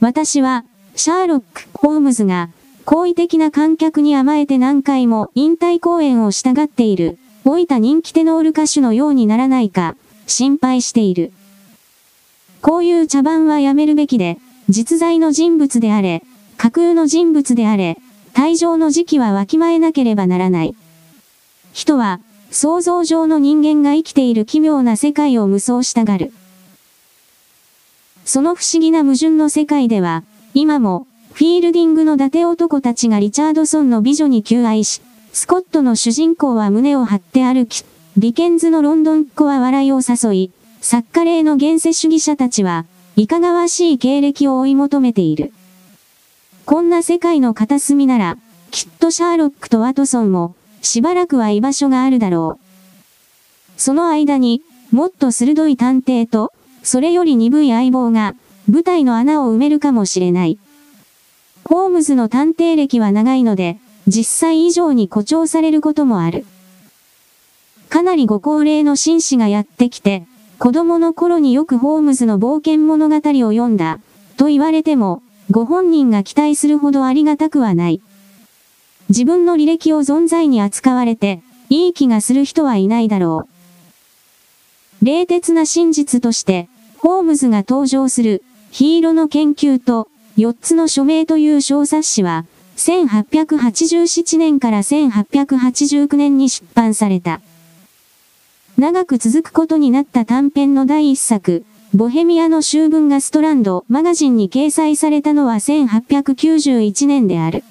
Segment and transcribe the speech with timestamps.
[0.00, 0.64] 私は、
[0.96, 2.48] シャーロック・ホームズが、
[2.86, 11.32] 好意的な観客に甘えて何回も引退公演を従っている、老いた人気テノール歌手のようにならないか、心配している。
[12.62, 14.38] こういう茶番はやめるべきで、
[14.70, 16.22] 実在の人物であれ、
[16.56, 17.98] 架空の人物であれ、
[18.32, 20.74] 退場の時期はわきまえなければならない。
[21.74, 22.20] 人は、
[22.50, 26.32] 想像上の人間が生きている奇妙な世界を無双したがる。
[28.30, 30.22] その不思議な矛盾の世界では、
[30.54, 37.84] 今も、フィールディングの伊達男たちがリチャードソンの美女に求愛し、スコットの主人公は胸を張って歩き、
[38.16, 42.86] リケンズのロンドンっ子は笑いを誘い、作家霊の現世主義者たちは、
[43.16, 45.52] いかがわしい経歴を追い求めている。
[46.66, 48.38] こんな世界の片隅なら、
[48.70, 52.64] きっとシャーロックとワトソンも、しばらくは居場所があるだろう。
[53.76, 56.52] その間に、もっと鋭い探偵と、
[56.82, 58.34] それより鈍い相棒が、
[58.70, 60.58] 舞台の穴を埋めるかもしれない。
[61.64, 66.46] ホームズの探偵歴は長いので、実際以上に誇張されることもある。
[67.88, 70.24] かなりご高齢の紳士がやってきて、
[70.58, 74.00] 子供の頃によくホームズの冒険物語を読んだ、
[74.36, 78.00] と言われても、ご本人が期待するほどありがたくはない。
[79.08, 83.59] 自分の履歴を存在に扱われて、いい気がする人はいないだろう。
[85.02, 92.44] 冷徹な真実として、ホームズが登場する、ヒーローの研究と、4つの署名という小冊子は、
[92.76, 97.40] 1887年から1889年に出版された。
[98.76, 107.64] 長く続くことになった短編の第一作、ボヘミアの秋分がストランドマガジンに掲載されたのは1891年である。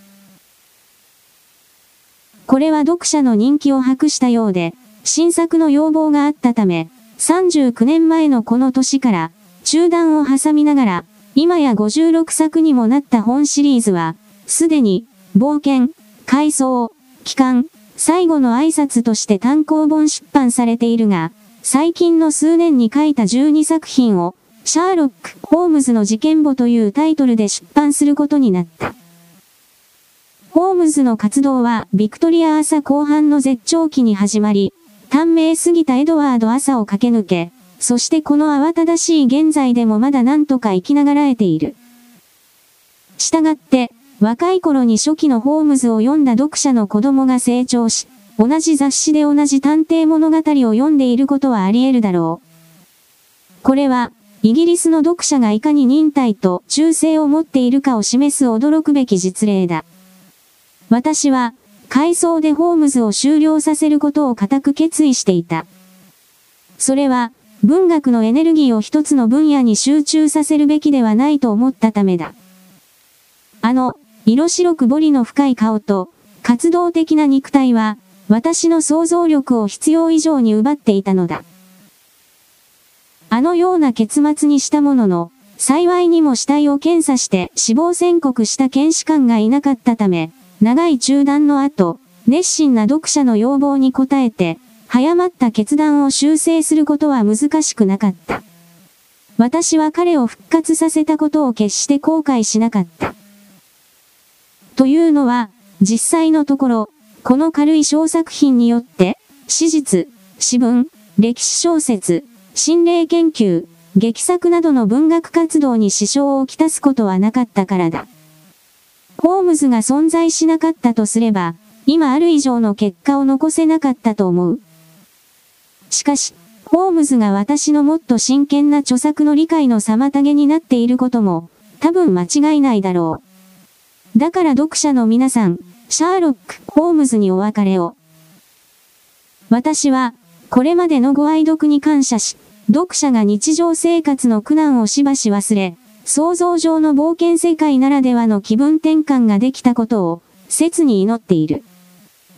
[2.48, 9.32] これは読者の人気を博したようで、新作の要望があったため、39年前のこの年から、
[9.66, 14.16] 中断を挟みながら、今や56作にもなった本シリーズは、
[14.48, 15.06] すでに、
[15.38, 15.94] 冒険、
[16.26, 16.92] 回想、
[17.26, 17.66] 帰還、
[17.98, 24.34] 最後の挨拶として単行本出版されているが、最近の数年に書いた12作品を、
[24.64, 28.96] シャーロック・ホームズの事件簿というタイトルで出版することになった。
[30.52, 34.74] ホームズの活動はビクトリア朝後半の絶頂期に始まり、
[35.10, 41.76] 短命すぎたエドワード朝を駆け抜け、そしてこの慌ただしい現在でもまだ何とか生きながらえている。
[43.18, 53.64] したがって、若い頃に初期のホームズを読んだ読者の子供が成長し、同じ雑誌で同じ探偵物語を読んでいることはあり得るだろう。
[53.64, 54.12] これは、
[54.44, 59.84] イギリスの読者がいかに忍耐と忠誠を持っているかを示す驚くべき実例だ。
[60.90, 61.54] 私は、
[61.90, 65.66] 回想でホームズを終了させることを固く決意していた。
[66.78, 67.32] それは、
[67.64, 72.34] 文学のエネルギーを一つの分野に集中させるべきではないと思ったためだ。
[73.62, 76.10] あの、色白く彫りの深い顔と、
[76.44, 77.98] 活動的な肉体は、
[78.30, 81.44] 私の想像力を必要以上に奪っていたのだ。
[83.32, 98.44] あのような結末にしたものの、幸いにも死体を検査して死亡宣告した検視官がいなかったため、長い中断の後、熱心な読者の要望に応えて、早まった決断を修正することは難しくなかった。
[99.38, 103.16] 私は彼を復活させたことを決して後悔しなかった。
[104.76, 105.50] というのは、
[105.82, 106.90] 実際のところ、
[107.24, 110.08] この軽い小作品によって、史実、
[110.40, 110.88] 詩文、
[111.18, 113.66] 歴史小説、心霊研究、
[113.96, 118.08] 劇作などの文学活動に支障をきたすことはなかったからだ。
[119.22, 124.60] ホームズが存在しなかったとすれば、今ある以上の結果を残せなかったと思う。
[125.90, 131.50] しかし、ホームズが私のもっと真剣な著作の理解の妨げになっていることも、
[131.82, 133.22] 多分間違いないだろ
[134.16, 134.20] う。
[134.20, 135.60] だから読者の皆さん、
[135.90, 137.96] シャーロック・ホームズにお別れを。
[139.50, 140.14] 私は、
[140.50, 142.38] これまでのご愛読に感謝し、
[142.68, 145.76] 読者が日常生活の苦難をしばし忘れ、
[146.12, 151.64] 想像上の冒険世界ならではの気分転換ができたことを、切に祈っている。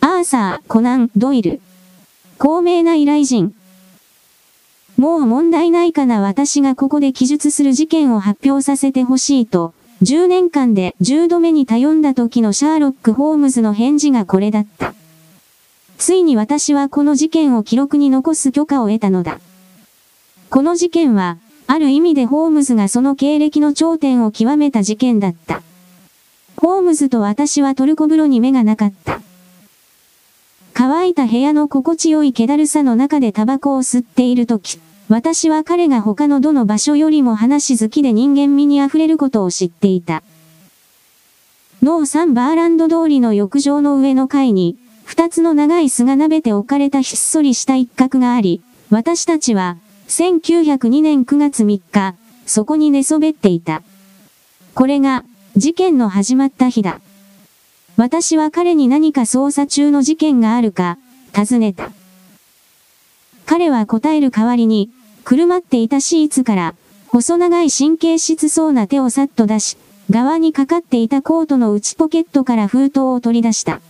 [0.02, 1.62] アーサー・コナン・ドイル。
[2.36, 3.54] 高名な依頼人。
[4.98, 9.72] もう問題ないかな私がここで記述する事件を発表させてほしいと、
[10.02, 14.92] 10年間で10度目に頼んだ時のシャーロック・ホームズの返事がこれだった。
[15.96, 19.40] ついに私はこの事件を記録に残す許可を得たのだ。
[20.50, 21.38] この事件は、
[21.72, 25.62] ある意味でホームズがその経歴の頂点を極めた事件だった。
[26.58, 29.22] ホームズと私はトルコ風呂に目がなかった。
[30.74, 40.22] 乾いた部屋の心地よい気だるさの中でタバコを吸っているとき、私は彼が他のどの場所よりも話好きで人間味に溢れることを知っていた。
[41.82, 44.76] ノーサンバーランド通りの浴場の上の階に、
[45.06, 48.60] 二つの長い巣が鍋て置かれたひっそりした一角があり、
[48.90, 49.78] 私たちは、
[50.12, 52.14] 1902年9月3日、
[52.44, 53.82] そこに寝そべっていた。
[54.74, 55.24] これが、
[55.56, 57.00] 事件の始まった日だ。
[57.96, 60.98] 私は彼に何か捜査中の事件があるか、
[61.32, 61.92] 尋ねた。
[63.46, 64.90] 彼は答える代わりに、
[65.24, 66.74] くるまっていたシーツから、
[67.06, 69.78] 細長い神経質そうな手をさっと出し、
[70.10, 73.80] 側にかかっていたコートの内ポケットから封筒を取り出した。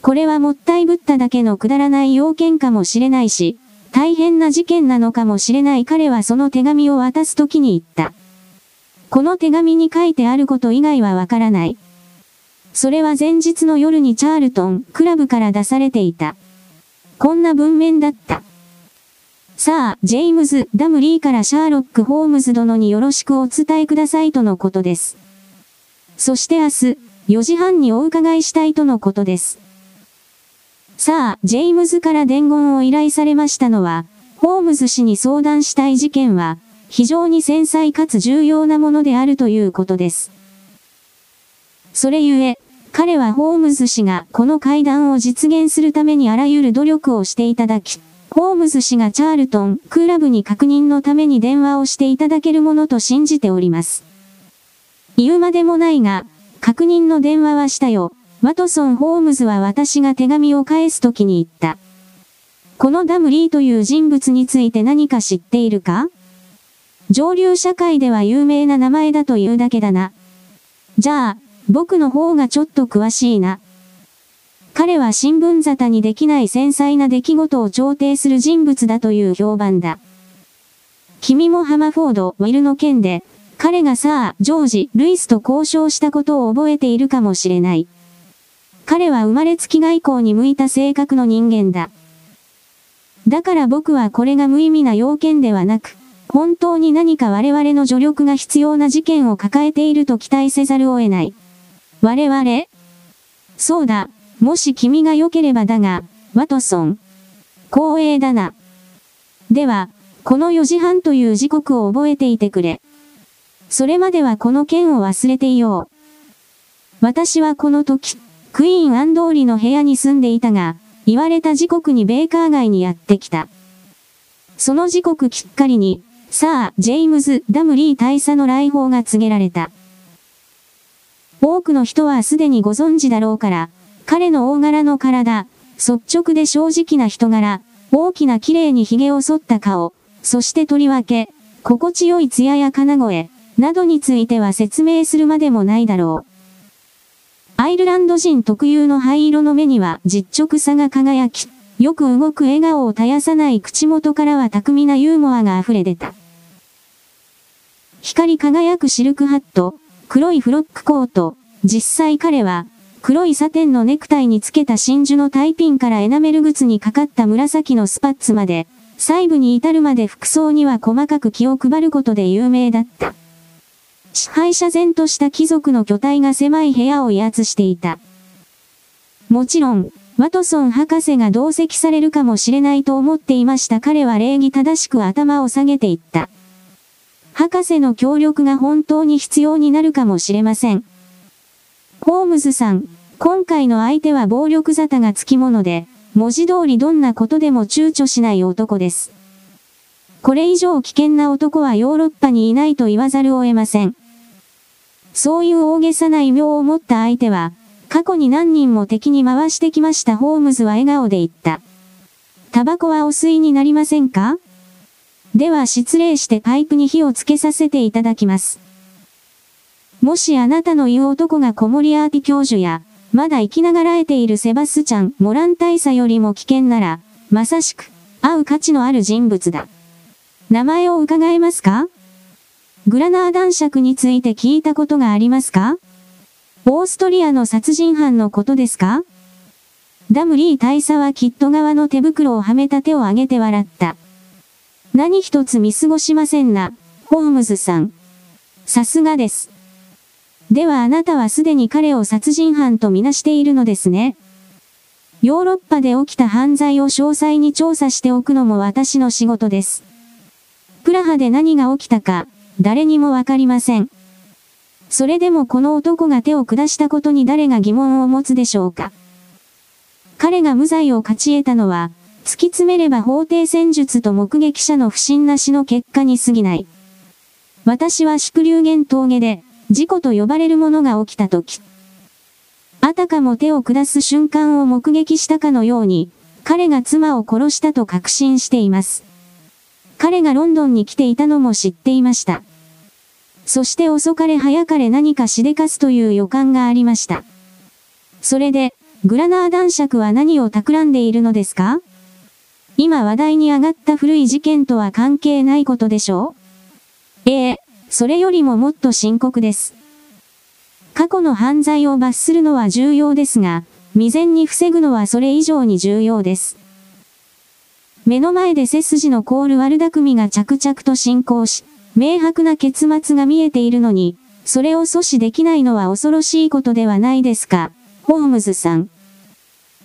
[0.00, 3.58] これはもったいぶっただけのくだらない要件かもしれないし、
[3.92, 8.14] 大変な事件なのかもしれない彼はその手紙を渡すときに言った。
[9.08, 11.76] この手紙に書いてあること以外はわからない。
[12.72, 16.36] それは前日の夜にチャールトン、クラブから出されていた。
[17.18, 18.42] こんな文面だった。
[19.56, 25.16] さあ、ジェームズ・ダムリーからシャーロック・ホームズ殿によろしくお伝えくださいとのことです。
[26.18, 26.98] そして明日、
[27.28, 29.65] 4時半にお伺いしたいとのことです。
[30.96, 34.06] さあ、ジェームズから伝言を依頼されましたのは、
[34.38, 36.58] ホームズ氏に相談したい事件は、
[36.88, 40.30] 非常に繊細かつ重要なものであるということです。
[41.92, 42.58] それゆえ、
[42.92, 48.00] 彼はホームズ氏がこの会談を実現するためにあらゆる努力をしていただき、
[48.30, 54.02] ホームズ氏がチャールトン、クーラブに確認のために電話をしていただけるものと信じております。
[55.18, 56.24] 言うまでもないが、
[56.60, 58.12] 確認の電話はしたよ。
[58.42, 61.78] ワトソン・ホームズは私が手紙を返すときに言った。
[62.78, 66.08] このダムリーという人物について何か知っているか？
[67.10, 70.12] 上流社会では有名な名前だというだけだな。
[70.98, 71.36] じゃあ、
[71.70, 73.58] 僕の方がちょっと詳しいな。
[74.74, 79.98] 彼は新聞沙汰にできない繊細な出来事を調停する人物だという評判だ。
[81.22, 83.24] 君もハマフォード、ウィルの件で、
[83.56, 87.88] 彼がさあ、ジョージ、ルイスと交渉したことを覚えているかもしれない。
[88.86, 91.90] 彼は生まれつき外交に向いた性格の人間だ。
[93.26, 95.96] だから僕はこれが無意味な要件ではなく、
[96.28, 101.34] 本当に何か我々の助力が必要な事件を抱えていると期待せざるを得ない。
[102.00, 102.66] 我々？
[103.56, 106.04] そうだ、もし君が良ければだが、
[106.34, 106.98] ワトソン。
[107.72, 108.54] 光栄だな。
[109.50, 109.88] では、
[110.22, 112.80] この4時半という時刻を覚えていてくれ。
[113.68, 117.04] それまではこの件を忘れていよう。
[117.04, 118.16] 私はこの時、
[118.56, 123.48] クイーンアンドーリの部屋に住んでいたが、言われた時刻にベーカー街にやってきた。
[124.56, 129.70] その時刻きっかりに、さあ、ジェームズ・ダムリー大佐の来訪が告げられた。
[131.42, 133.68] 多くの人はすでにご存知だろうから、
[134.06, 137.60] 彼の大柄の体、率直で正直な人柄、
[137.92, 139.92] 大きな綺麗に髭を剃った顔、
[140.22, 141.28] そしてとりわけ、
[141.62, 143.28] 心地よい艶や金声、
[143.58, 146.35] などについては説明するまでもないだろう。
[147.58, 151.48] アイルランド人特有の灰色の目には実直さが輝き、
[151.78, 156.12] よく動く笑顔を絶やさない口元からは巧みなユーモアが溢れ出た。
[158.02, 159.74] 光り輝くシルクハット、
[160.08, 162.66] 黒いフロックコート、実際彼は、
[163.00, 168.66] 黒いサテンのネクタイにつけた真珠のタイピンからエナメル靴にかかった紫のスパッツまで、
[168.98, 173.14] 細部に至るまで服装には細かく気を配ることで有名だった。
[174.16, 177.98] 支配者前とした貴族の巨体が狭い部屋を威圧していた。
[179.28, 186.30] もちろん、ワトソン博士が同席されるかもしれないと思っていました彼は礼儀正しく頭を下げていった。
[187.34, 190.82] 博士の協力が本当に必要になるかもしれません。
[192.00, 192.84] ホームズさん、
[193.18, 199.12] 今回の相手は暴力沙汰がつきもので、文字通りどんなことでも躊躇しない男です。
[200.22, 203.94] これ以上危険な男はヨーロッパにいないと言わざるを得ません。
[205.16, 207.52] そういう大げさな異名を持った相手は、
[207.88, 211.62] 過去に何人も敵に回してきましたホームズは笑顔で言った。
[212.52, 214.36] タバコはお吸いになりませんか？
[215.34, 218.60] では失礼してパイプに火をつけさせていただきます。
[220.02, 222.82] もしあなたの言う男がコモリアーティ教授や、
[223.14, 229.66] まだ生きながらえているセバスチャン・モラン大佐よりも危険なら、まさしく、会う価値のある人物だ。
[230.50, 231.88] 名前を伺えますか？
[232.88, 235.76] グラナー男爵について聞いたことがありますか？
[236.66, 239.02] オーストリアの殺人犯のことですか？
[240.12, 243.96] ダムリー大佐はキット側の手袋をはめた手を上げて笑った。
[244.94, 246.72] 何一つ見過ごしませんな、
[247.06, 247.92] ホームズさん。
[248.66, 249.50] さすがです。
[250.52, 254.16] ではあなたはすでに彼を殺人犯とみなしているのですね。
[255.22, 259.82] ヨーロッパで起きた犯罪を詳細に調査しておくのも私の仕事です。
[260.84, 262.28] プラハで何が起きたか、
[262.60, 263.88] 誰にもわかりません。
[264.88, 268.92] それでもこの男が手を下したことに誰が疑問を持つでしょうか。
[270.18, 271.90] 彼が無罪を勝ち得たのは、
[272.24, 276.66] 突き詰めれば法廷戦術と目撃者の不審な死の結果に過ぎない。
[277.64, 281.60] 私は縮流言峠で、事故と呼ばれるものが起きたとき、
[282.80, 286.10] あたかも手を下す瞬間を目撃したかのように、
[286.44, 289.02] 彼が妻を殺したと確信しています。
[289.98, 292.42] 彼がロンドンに来ていたのも知っていました。
[293.46, 297.24] そして遅かれ早かれ何かしでかすという予感がありました。
[298.20, 298.74] それで、
[299.04, 301.80] グラナー男爵は何を企んでいるのですか？
[302.76, 306.34] 今話題に上がった古い事件とは関係ないことでしょ
[307.24, 307.30] う？
[307.30, 307.56] ええ、
[307.88, 309.74] それよりももっと深刻です。
[310.92, 313.62] 過去の犯罪を罰するのは重要ですが、
[313.92, 316.56] 未然に防ぐのはそれ以上に重要です。
[318.06, 321.64] 目の前で背筋の凍る悪巧みが着々と進行し、
[321.96, 327.72] 明白な結末が見えているのに、それを阻止できないのは恐ろしいことではないですか、
[328.02, 328.90] ホームズさん。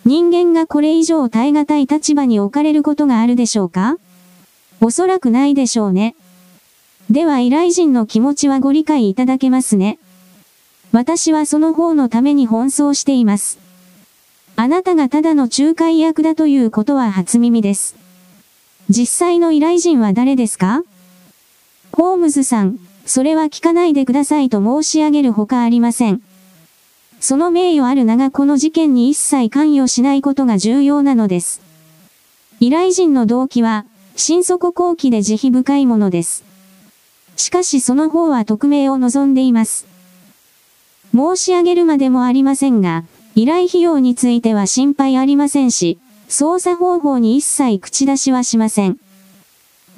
[0.03, 3.97] 人間がこれ以上耐え難い立場に置かれることがあるでしょうか？
[4.81, 6.15] おそらくないでしょうね。
[7.09, 9.99] では依頼人の気持ちはご理解いただけますね。
[10.91, 13.59] 私はその方のために奔走しています。
[14.55, 17.95] あなたがただの仲介役だということは初耳です。
[18.89, 20.83] 実際の依頼人は誰ですか？
[21.91, 26.21] ホームズさん、それは聞かないでくださいと申し上げるほかありません。
[27.19, 31.61] その名誉ある名がこの事件に一切関与しないことが重要なのです。
[32.59, 36.43] 依頼人の動機は、心底後期で慈悲深いものです。
[37.35, 39.87] しかしその方は匿名を望んでいます。
[41.13, 43.03] 申し上げるまでもありませんが、
[43.35, 48.97] 依頼費用については心配ありませんし、操作方法に一切口出しはしません。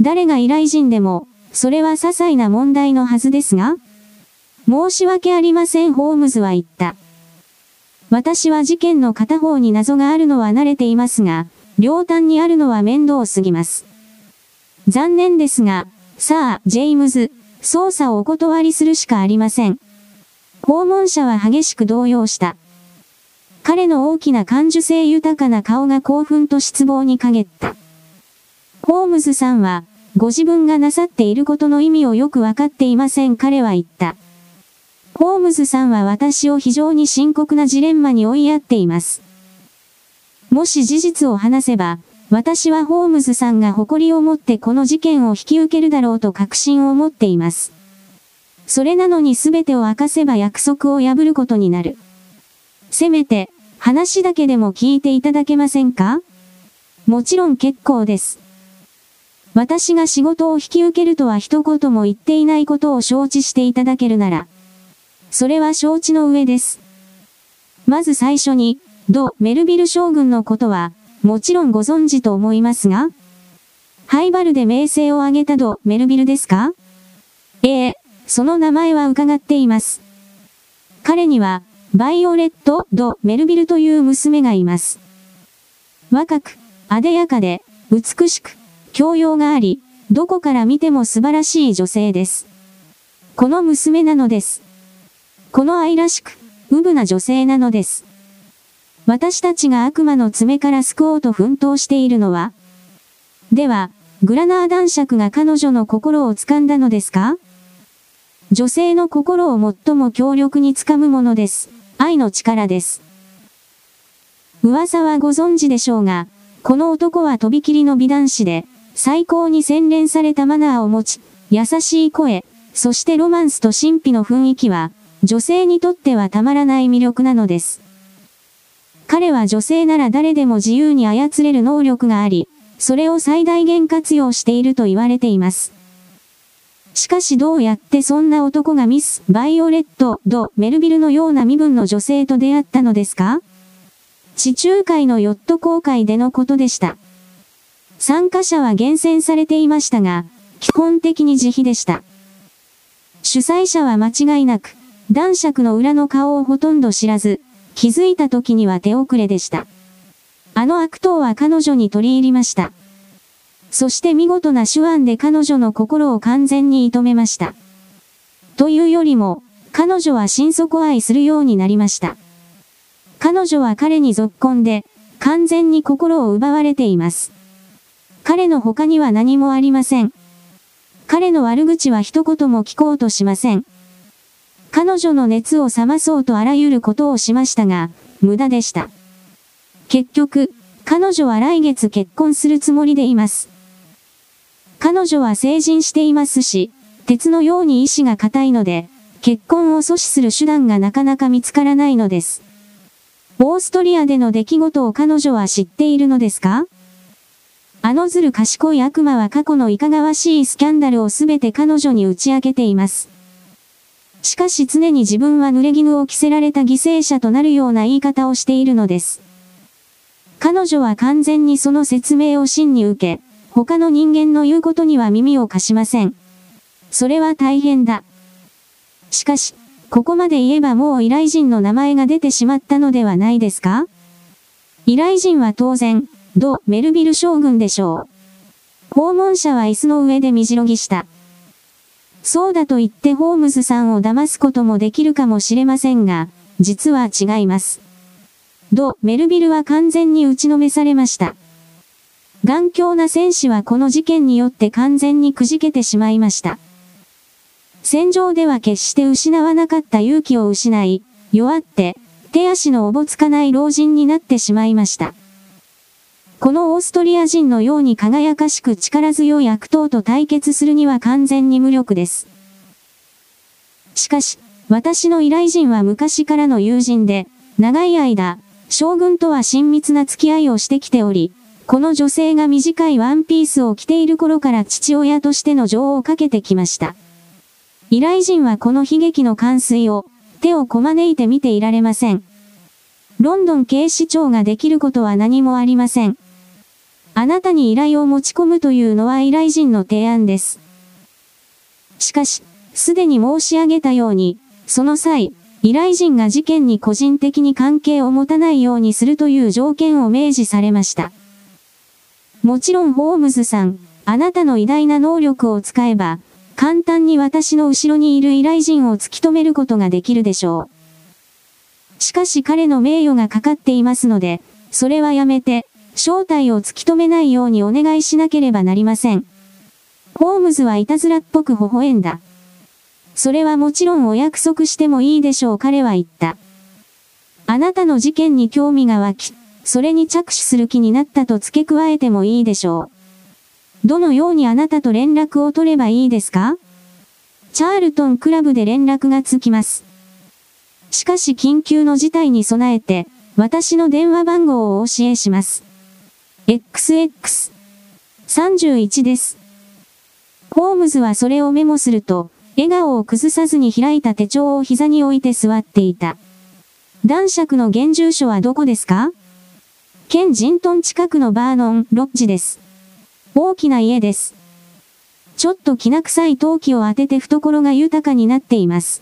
[0.01, 3.75] 誰が依頼人でも、それは些細な問題のはずですが
[4.67, 6.95] 申し訳ありませんホームズは言った。
[8.09, 11.47] 私は事件の片方に謎があるのは慣れていますが、
[11.79, 13.85] 両端にあるのは面倒すぎます。
[14.87, 17.31] 残念ですが、サー・ジェイムズ、
[17.61, 19.79] 捜査をお断りするしかありません。
[20.61, 22.55] 訪問者は激しく動揺した。
[23.63, 27.75] 彼の大きな感受性豊かな顔が興奮と失望に陰った。
[28.81, 34.15] ホームズさんは、ご自分がなさっていることの意味をよくわかっていません彼は言った。
[35.15, 39.21] ホームズさんは私を非常に深刻なジレンマに追いやっています。
[40.51, 41.97] もし事実を話せば、
[42.29, 47.71] 私はホームズさんが誇りを持ってこの事件を引き受けるだろうと確信を持っています。
[48.67, 51.97] それなのに全てを明かせば約束を破ることになる。
[52.91, 56.21] せめて、話だけでも聞いていただけませんか？
[57.07, 58.39] もちろん結構です。
[59.53, 64.47] 私が仕事を引き受けるとは一言も言っていないことを承知していただけるなら、
[65.29, 66.79] それは承知の上です。
[67.85, 68.79] まず最初に、
[69.09, 70.91] ド・メルビル将軍のことは、
[71.21, 73.09] もちろんご存知と思いますが、
[74.07, 76.71] ハイバルで名声を挙げたド・メルビルですか？
[77.61, 77.95] ええ
[78.25, 80.01] その名前は伺っています。
[81.03, 81.61] 彼には、
[81.93, 84.99] バイオレット・ド・メルビルという娘がいます。
[86.09, 86.57] 若く、
[86.89, 88.57] あでやかで、美しく、
[88.93, 89.81] 教養があり、
[90.11, 92.45] どこから見ても素晴らしい女性です。
[93.35, 94.61] この娘なのです。
[95.51, 96.37] この愛らしく、
[96.69, 98.05] 無部な女性なのです。
[99.07, 102.53] 私たちが悪魔の爪から救おうと奮闘しているのは、
[103.51, 103.89] では、
[104.23, 107.35] グラナー男爵が彼女の心を掴んだのですか？
[108.51, 111.69] 女性の心を最も強力につかむものです。
[111.97, 113.01] 愛の力です。
[114.61, 116.27] 噂はご存知でしょうが、
[116.61, 121.19] この男はとびきりの美男子で、最高に洗練されたマナーを持ち、
[121.51, 124.91] 優しい声、そしてロマンスと神秘の雰囲気は、
[125.23, 127.81] 女性にとってはたまらない魅力なのです。
[129.07, 132.47] 彼は女性なら誰でも自由に操れる能力があり、
[132.79, 135.71] それを最大限活用していると言われています。
[136.93, 143.41] しかしどうやってそんな男がミス・バイオレット・ド・メルビルのような身分の女性と出会ったのですか？
[144.35, 146.97] 地中海のヨット航海でのことでした。
[148.05, 150.25] 参加者は厳選されていましたが、
[150.59, 152.03] 基本的に自費でした。
[153.21, 154.75] 主催者は間違いなく、
[155.09, 157.39] 男爵の裏の顔をほとんど知らず、
[157.75, 159.67] 気づいた時には手遅れでした。
[160.53, 162.73] あの悪党は彼女に取り入りました。
[163.71, 167.55] そして見事な手腕で彼女の心を完全に射止めました。
[168.57, 172.17] というよりも、彼女は心底愛するようになりました。
[173.19, 174.85] 彼女は彼に続婚で、
[175.19, 177.42] 完全に心を奪われています。
[178.23, 180.13] 彼の他には何もありません。
[181.07, 183.65] 彼の悪口は一言も聞こうとしません。
[184.71, 187.89] 彼女の熱を冷まそうとあらゆることをしましたが、
[188.21, 188.89] 無駄でした。
[189.89, 190.51] 結局、
[190.85, 193.49] 彼女は来月結婚するつもりでいます。
[194.79, 196.71] 彼女は成人していますし、
[197.05, 198.87] 鉄のように意志が固いので、
[199.21, 202.41] 結婚を阻止する手段がなかなか見つからないのです。
[203.39, 206.65] オーストリアでの出来事を彼女は知っているのですか？
[207.85, 213.09] あのずる賢い悪魔は過去のいかがわしいスキャンダルをすべて彼女に打ち明けています。
[214.21, 219.19] しかし常に自分は濡れ衣を着せられた犠牲者となるような言い方をしているのです。
[220.39, 223.21] 彼女は完全にその説明を真に受け、
[223.51, 226.15] 他の人間の言うことには耳を貸しません。
[226.89, 228.05] それは大変だ。
[229.11, 229.55] しかし、
[229.89, 233.87] ここまで言えばもう依頼人の名前が出てしまったのではないですか？
[234.85, 238.07] 依頼人は当然、ド・メルビル将軍でしょ
[238.91, 238.95] う。
[238.95, 241.05] 訪問者は椅子の上でみじろぎした。
[242.23, 247.81] そうだと言ってホームズさんを騙すこともできるかもしれませんが、実は違います。
[248.71, 251.35] ド・メルビルは完全に打ちのめされました。
[252.45, 256.57] 頑強な戦士はこの事件によって完全にくじけてしまいました。
[257.83, 261.97] 戦場では決して失わなかった勇気を失い、弱って、
[262.31, 265.13] 手足のおぼつかない老人になってしまいました。
[266.43, 272.27] このオーストリア人のように輝かしく力強い悪党と対決するには完全に無力です。
[273.95, 281.31] しかし、私の依頼人は昔からの友人で、長い間、将軍とは親密な付き合いをしてきており、
[281.65, 286.93] この女性が短いワンピースを着ている頃から父親としての情をかけてきました。
[287.89, 290.05] 依頼人はこの悲劇の完遂を、
[290.41, 292.21] 手をこまねいて見ていられません。
[293.21, 296.17] ロンドン警視庁ができることは何もありません。
[297.15, 300.59] あなたに依頼を持ち込むというのは依頼人の提案です。
[301.99, 302.41] しかし、
[302.73, 311.11] すでに申し上げたように、その際、依頼人が事件に個人的に関係を持たないようにするという条件を明示されました。
[312.41, 316.19] もちろんホームズさん、あなたの偉大な能力を使えば、
[316.55, 320.69] 簡単に私の後ろにいる依頼人を突き止めることができるでしょ
[321.99, 322.03] う。
[322.03, 329.25] しかし彼の名誉がかかっていますので、それはやめて、正体を突き止めないようにお願いしなければなりません。
[330.15, 332.19] ホームズはいたずらっぽく微笑んだ。
[333.15, 336.37] それはもちろんお約束してもいいでしょう彼は言った。
[337.45, 342.89] あなたの事件に興味が湧き、それに着手する気になったと付け加えてもいいでしょ
[343.83, 343.87] う。
[343.87, 346.57] どのようにあなたと連絡を取ればいいですか？
[347.53, 349.83] チャールトンクラブで連絡がつきます。
[350.89, 355.63] しかし緊急の事態に備えて、私の電話番号をお教えします。
[356.45, 357.53] XX。
[358.27, 359.37] 31です。
[360.51, 366.17] ホームズはそれをメモすると、笑顔を崩さずに開いた手帳を膝に置いて座っていた。
[367.05, 369.11] 男爵の現住所はどこですか？
[370.09, 372.59] ケンジントン近くのバーノン、ロッジです。
[373.35, 374.35] 大きな家です。
[375.37, 379.01] ちょっときな臭い陶器を当てて懐が豊かになっています。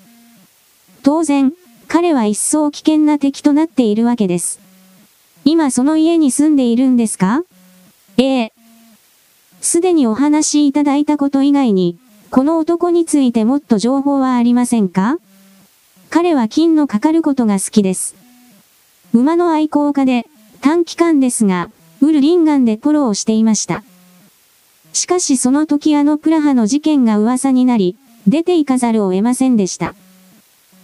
[1.01, 1.53] 当然、
[1.87, 4.59] 彼は一層危険な敵となっているわけです。
[5.43, 7.43] 今その家に住んでいるんですか？
[8.17, 8.53] ええ。
[9.61, 11.97] すでにお話しいただいたこと以外に、
[12.29, 15.17] この男についてもっと情報はありませんか？
[16.09, 18.15] 彼は金のかかることが好きです。
[19.13, 20.25] 馬の愛好家で、
[20.61, 21.69] 短期間ですが、
[22.01, 23.83] ウルリンガンでポロをしていました。
[24.93, 27.95] しかしその時あのプラハの事件が噂になり、
[28.27, 29.95] 出て行かざるを得ませんでした。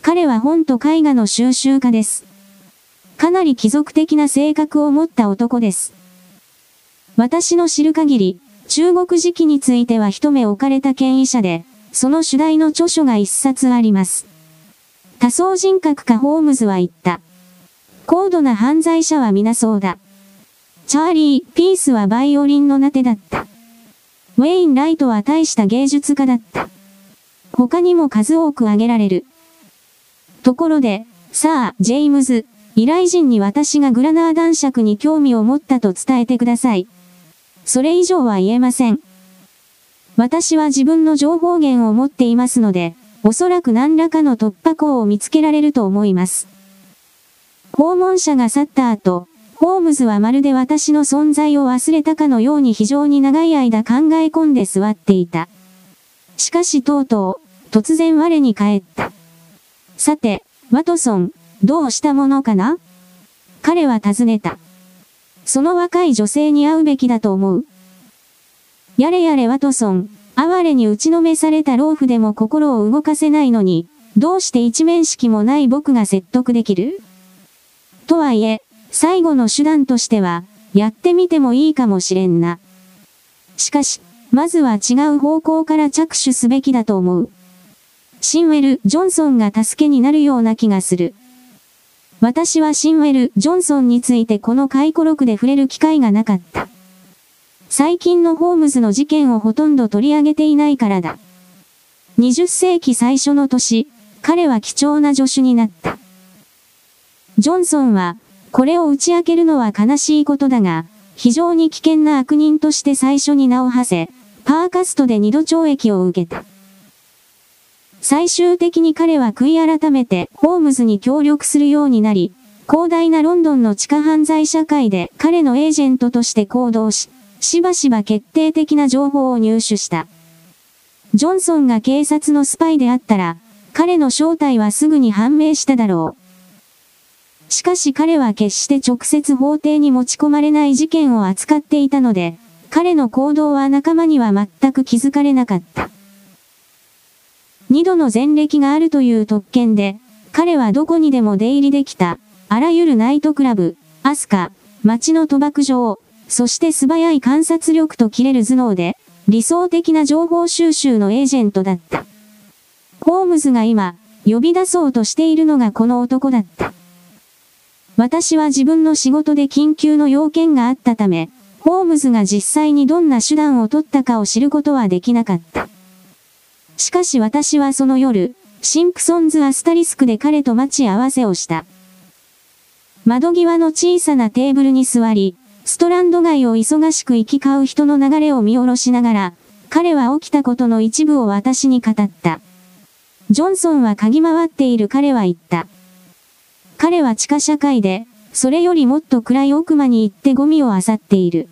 [0.02, 2.26] 彼は本と絵画の収集家です。
[3.17, 5.93] かなり貴族的な性格を持った男です。
[7.15, 14.27] 私の知る限り、中国時期については一目置かれた権威者で、その主題の著書が一冊あります。
[15.19, 17.19] 多層人格かホームズは言った。
[18.06, 19.97] 高度な犯罪者は皆そうだ。
[20.86, 23.47] チャーリー・ピースはバイオリンの名手だった。
[24.38, 26.69] ウェイン・ライトは大した芸術家だった。
[27.51, 29.25] 他にも数多く挙げられる。
[30.43, 32.45] ところで、サー・ジェイムズ、
[32.77, 36.87] 依頼人に私がグラナー男爵に興味を持ったと伝えてください。
[37.65, 38.99] それ以上は言えません。
[40.15, 46.47] 私は自分の情報源を持っていますので、おそらく何らかの突破口を見つけられると思います。
[47.73, 55.47] 訪問者が去った後、ホームズはまるで私の存在を忘れたかのように非常に長い間考え込んで座っていた。
[56.37, 59.11] しかしとうとう、突然我に返った。
[59.97, 61.31] さて、ワトソン、
[61.63, 62.78] どうしたものかな？
[63.62, 64.58] 彼は尋ねた。
[65.46, 67.65] その若い女性に会うべきだと思う。
[68.98, 77.00] やれやれワトソン、哀れに打ちのめされた老夫でも心を動かせないのに、どうして一面識もない僕が説得できる？
[78.08, 80.43] とはいえ、最後の手段としては、
[80.74, 82.60] やってみてもいいかもしれんな。
[83.58, 84.00] しかし、
[84.32, 87.30] まずは違う方向から着手すべきだと思う。
[88.22, 91.13] シンウェル・ジョンソンが助けになるような気がする。
[92.19, 96.67] 私はシンウェル・ジョンソンについてこの回顧録で触れる機会がなかった。
[97.69, 101.17] 最近のホームズの事件をほとんど取り上げていないからだ。
[102.17, 103.88] 20世紀最初の年、
[104.23, 105.99] 彼は貴重な助手になった。
[107.38, 108.17] ジョンソンは、
[108.51, 114.12] これを打ち明けるのは悲しいことだが、非常に危険な悪人として最初に名を馳せ、
[114.43, 116.43] パーカストで二度懲役を受けた。
[118.10, 122.32] 最終的に彼は悔い改めてホームズに協力するようになり、
[122.65, 127.10] 広大なロンドンの地下犯罪社会で彼のエージェントとして行動し、
[127.41, 130.08] しばしば決定的な情報を入手した。
[131.15, 133.36] ジョンソンが警察のスパイであったら、
[133.74, 136.15] 彼の正体はすぐに判明しただろ
[137.50, 137.52] う。
[137.52, 142.38] しかし彼は決して直接法廷に持ち込まれない事件を扱っていたので、
[142.70, 145.89] 彼の行動は仲間には全く気づかれなかった。
[147.69, 149.99] 二度の前歴があるという特権で、
[150.32, 152.17] 彼はどこにでも出入りできた、
[152.49, 154.51] あらゆるナイトクラブ、アスカ、
[154.84, 155.99] 街の賭博場、
[156.30, 162.06] そして素早い観察力と切れる頭脳で、理想的な情報収集のエージェントだった。
[163.01, 166.73] ホームズが今、呼び出そうとしているのがこの男だった。
[167.97, 175.67] 私は自分の仕事で緊急の要件があったため、ホームズが実際にどんな手段を取ったかを知ることはできなかった。
[176.77, 181.65] しかし私はその夜、シンプソンズ・アスタリスクで彼と待ち合わせをした。
[183.05, 185.35] 窓際の小さなテーブルに座り、
[185.65, 189.33] ストランド街を忙しく行き交う人の流れを見下ろしながら、
[189.69, 192.39] 彼は起きたことの一部を私に語った。
[193.31, 195.67] ジョンソンは嗅ぎ回っている彼は言った。
[196.77, 201.49] 彼は地下社会で、それよりもっと暗い奥間に行ってゴミを漁っている。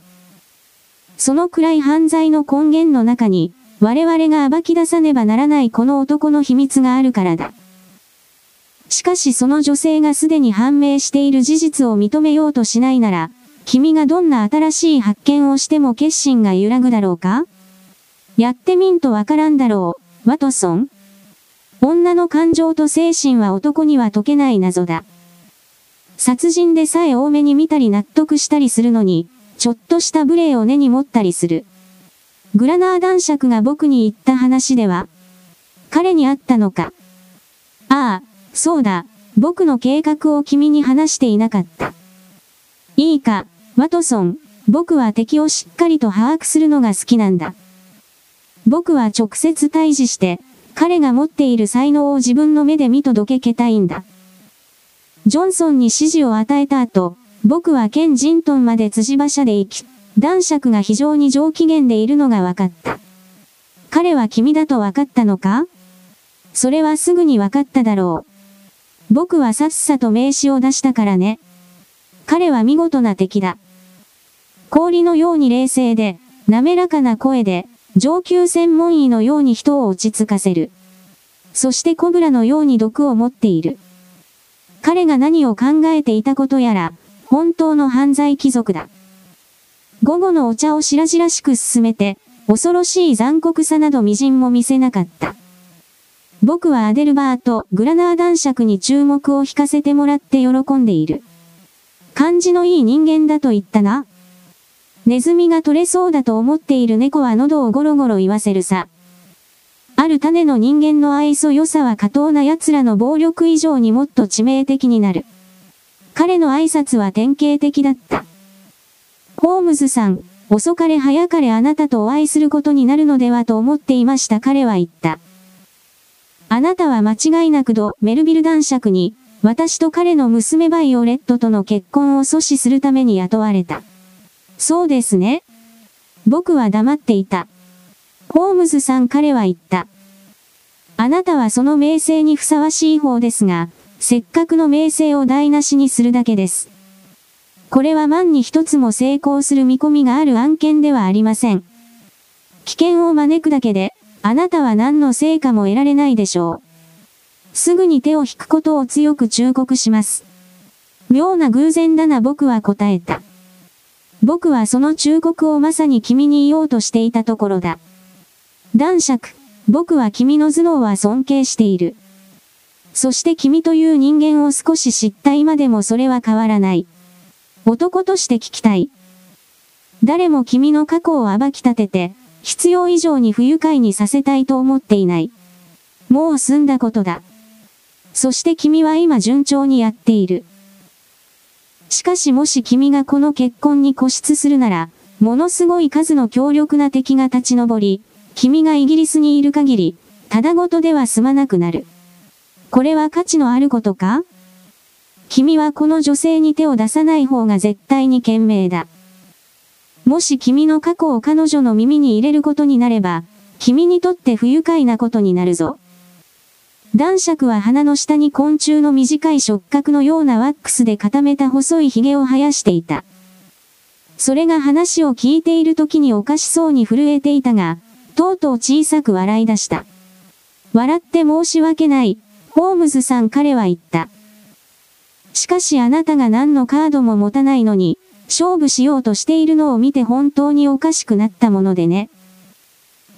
[1.18, 3.54] その暗い犯罪の根源の中に、
[3.86, 7.54] 我々が暴き出さねばならないこの男の秘密があるからだ。
[8.90, 13.30] しかしその女性がすでに判明している事実を認めようとしないなら、
[13.64, 17.46] 君がどんな新しい発見をしても決心が揺らぐだろうか？
[18.38, 20.88] やってみんとわからんだろう、ワトソン。
[21.80, 25.04] 女の感情と精神は男には解けない謎だ。
[26.18, 29.28] 殺人でさえ多めに見たり納得したりするのに、
[29.60, 31.66] ちょっとした無礼を根に持ったりする。
[32.56, 35.10] グラナー男爵が僕に言った話では、
[35.90, 36.94] 彼に会ったのか。
[37.90, 39.06] ああ、そうだ、
[39.38, 41.92] 僕の計画を君に話していなかった。
[42.96, 44.38] いいか、ワトソン、
[44.70, 47.54] 僕は敵をしっかりと把握するのが好きなんだ。
[48.66, 50.40] 僕は直接対峙して、
[50.76, 54.06] 彼が持っている才能を自分の目で見届けたいんだ。
[55.26, 59.86] ジョンソンに指示を与えた後、僕はケン・ジントンまで辻馬車で行き、
[60.18, 63.00] 男爵が非常に上機嫌でいるのが分かった。
[63.90, 65.66] 彼は君だと分かったのか？
[66.54, 68.26] それはすぐに分かっただろ
[69.10, 69.14] う。
[69.14, 71.40] 僕はさっさと名刺を出したからね。
[72.26, 73.58] 彼は見事な敵だ。
[74.70, 80.72] 氷のように冷静で、滑らかな声で、上級専門医のように人を落ち着かせる。
[81.54, 83.78] そしてコブラのように毒を持っている。
[84.82, 86.94] 彼が何を考えていたことやら、
[87.28, 88.90] 本当の犯罪貴族だ。
[90.06, 95.34] 午後のお茶を白々しく進めて、恐ろしい残酷さなど微塵も見せなかった。
[96.44, 101.24] 僕はアデルバート・グラナー男爵に注目を引かせてもらって喜んでいる。
[102.14, 104.06] 感じのいい人間だと言ったな。
[105.08, 108.88] ネズミが取れそうだと思っている猫は喉をゴロゴロ言わせるさ。
[109.96, 115.26] ある種の人間の愛想良さは過当な奴らの暴力以上にもっと致命的になる。
[116.14, 118.24] 彼の挨拶は典型的だった。
[119.38, 125.20] ホームズさん、遅かれ早かれあなたとお会いすることになるのではと思っていました彼は言った。
[126.50, 133.82] あなたは間違いなくド・メルビル男爵に、私と彼の娘バイオレットとの結婚を阻止するために雇われた。
[134.58, 135.44] そうですね。
[136.28, 137.48] 僕は黙っていた。
[138.30, 139.88] ホームズさん彼は言った。
[140.98, 143.70] あなたはその名声にふさわしい方ですが、
[144.00, 146.70] せっかくの名声を台無しにするだけです。
[147.76, 151.62] これは万に一つも成功する見込みがある案件ではありません。
[152.64, 156.62] 危険を招くだけで、あなたは何の成果も得られないでしょ
[157.54, 157.58] う。
[157.58, 160.24] すぐに手を引くことを強く忠告します。
[161.10, 163.22] 妙な偶然だな僕は答えた。
[164.24, 167.78] 僕はその忠告をまさに君に言おうとしていたところだ。
[168.74, 169.36] 男爵、
[169.68, 171.98] 僕は君の頭脳は尊敬している。
[172.94, 176.88] そして君という人間を少し知った今でもそれは変わらない。
[177.66, 178.90] 男として聞きたい。
[180.04, 185.32] 誰も君の過去を暴き立てて、必要以上に不愉快にさせたいと思っていない。
[186.08, 187.24] もう済んだことだ。
[188.14, 190.46] そして君は今順調にやっている。
[191.90, 198.02] しかしもし君がこの結婚に固執するなら、ものすごい数の強力な敵が立ち上り、
[198.36, 199.98] 君がイギリスにいる限り、
[200.30, 201.88] ただごとでは済まなくなる。
[202.70, 204.22] これは価値のあることか？
[205.36, 208.88] 君はこの女性に手を出さない方が絶対に賢明だ。
[210.06, 213.26] もし君の過去を彼女の耳に入れることになれば、
[213.60, 215.78] 君にとって不愉快なことになるぞ。
[216.96, 223.04] 男爵は鼻の下に昆虫の短い触覚のようなワックスで固めた細い髭を生やしていた。
[224.18, 227.78] それが話を聞いている時におかしそうに震えていたが、
[228.16, 229.84] とうとう小さく笑い出した。
[230.72, 232.20] 笑って申し訳ない、
[232.52, 234.08] ホームズさん彼は言った。
[235.36, 242.10] しかしあなたが何のカードも持たないのに、勝負しようとしているのを見て本当におかしくなったものでね。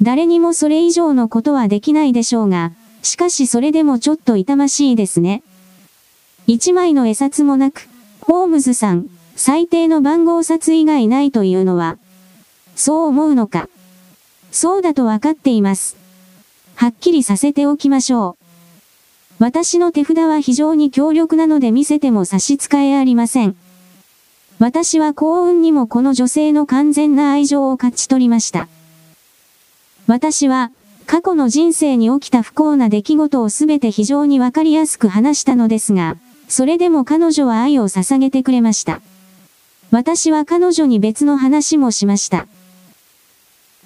[0.02, 5.44] 誰にもそれ以上のことはできないでしょうが、しかしそれでもちょっと痛ましいですね。
[6.48, 7.88] 一枚の絵札もなく、
[8.22, 12.00] ホームズさん、最低の番号札以外ないというのは、
[12.76, 13.70] そう思うのか。
[14.52, 15.98] そうだとわかっています。
[16.74, 18.37] はっきりさせておきましょう。
[19.40, 23.56] 私の手札は非常に強力なので見せても差し支えありません。
[24.60, 28.68] 私は幸運にもこの女性の完全な愛情を勝ち取りました。
[30.08, 30.72] 私は、
[31.06, 39.02] 過去の人生に起きた不幸な出来事をすべて非常にわかりやすく話したのですが、それでも彼女は愛を捧げてくれました。
[39.92, 42.48] 私は彼女に別の話もしました。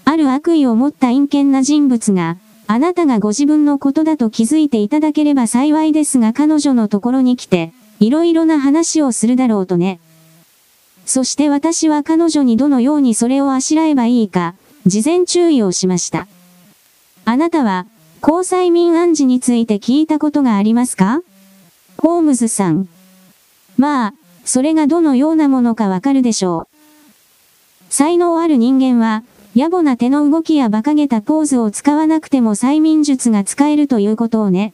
[0.06, 2.38] ある悪意を持った陰険な人物が、
[2.73, 9.99] あなたがご自分のことだと気づいていただければ幸いですが彼女のところに来て、いろいろな話をするだろうとね。
[11.05, 14.55] そして私は彼女にどのようにそれをあしらえばいいか、
[14.86, 16.27] 事前注意をしました。
[17.25, 17.88] あなたは、
[18.25, 21.23] 交際民暗示について聞いたことがありますか？
[21.97, 22.88] ホームズさん。
[23.77, 24.13] まあ、
[24.45, 26.67] それがどのようなものかわかるでしょう。
[27.89, 34.74] 才能ある人間は、野暮な手の動きや馬鹿げたポーズを使わなくても催眠術が使えるということをね。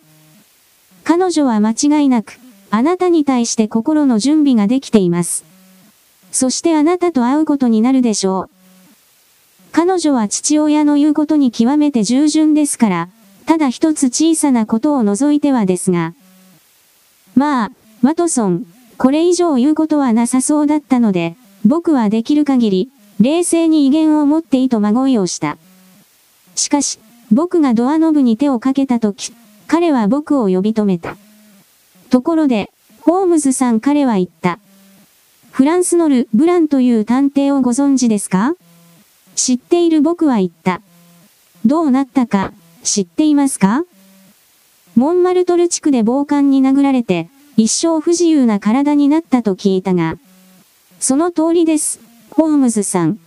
[1.03, 5.45] 彼女は間違いなく、あなたに対して心の準備ができています。
[6.31, 8.49] そしてあなたと会うことになるでしょう。
[9.71, 13.09] 彼女は父親の言うことに極めて従順ですから、
[13.47, 16.13] ただ一つ小さなことを除いてはですが。
[17.35, 17.71] まあ、
[18.03, 18.65] ワトソン、
[18.97, 21.35] これ以上言うことはなさそうだったので、
[21.65, 25.57] 僕はできる限り、冷静に威厳を持っていと孫いをした。
[26.55, 26.99] しかし、
[27.31, 29.33] 僕がドアノブに手をかけたとき、
[29.67, 31.17] 彼は僕を呼び止めた。
[32.09, 34.59] ところで、ホームズさん彼は言った。
[35.51, 38.55] フランスのル・ブランという探偵をご存知ですか？
[39.35, 40.81] 知っている僕は言った。
[41.65, 42.53] どうなったか、
[42.83, 43.83] 知っていますか？
[44.95, 50.17] モンマルトル地区で暴漢に殴られて、一生不自由な体になったと聞いたが。
[50.99, 51.99] その通りです、
[52.37, 53.17] ホームズさん。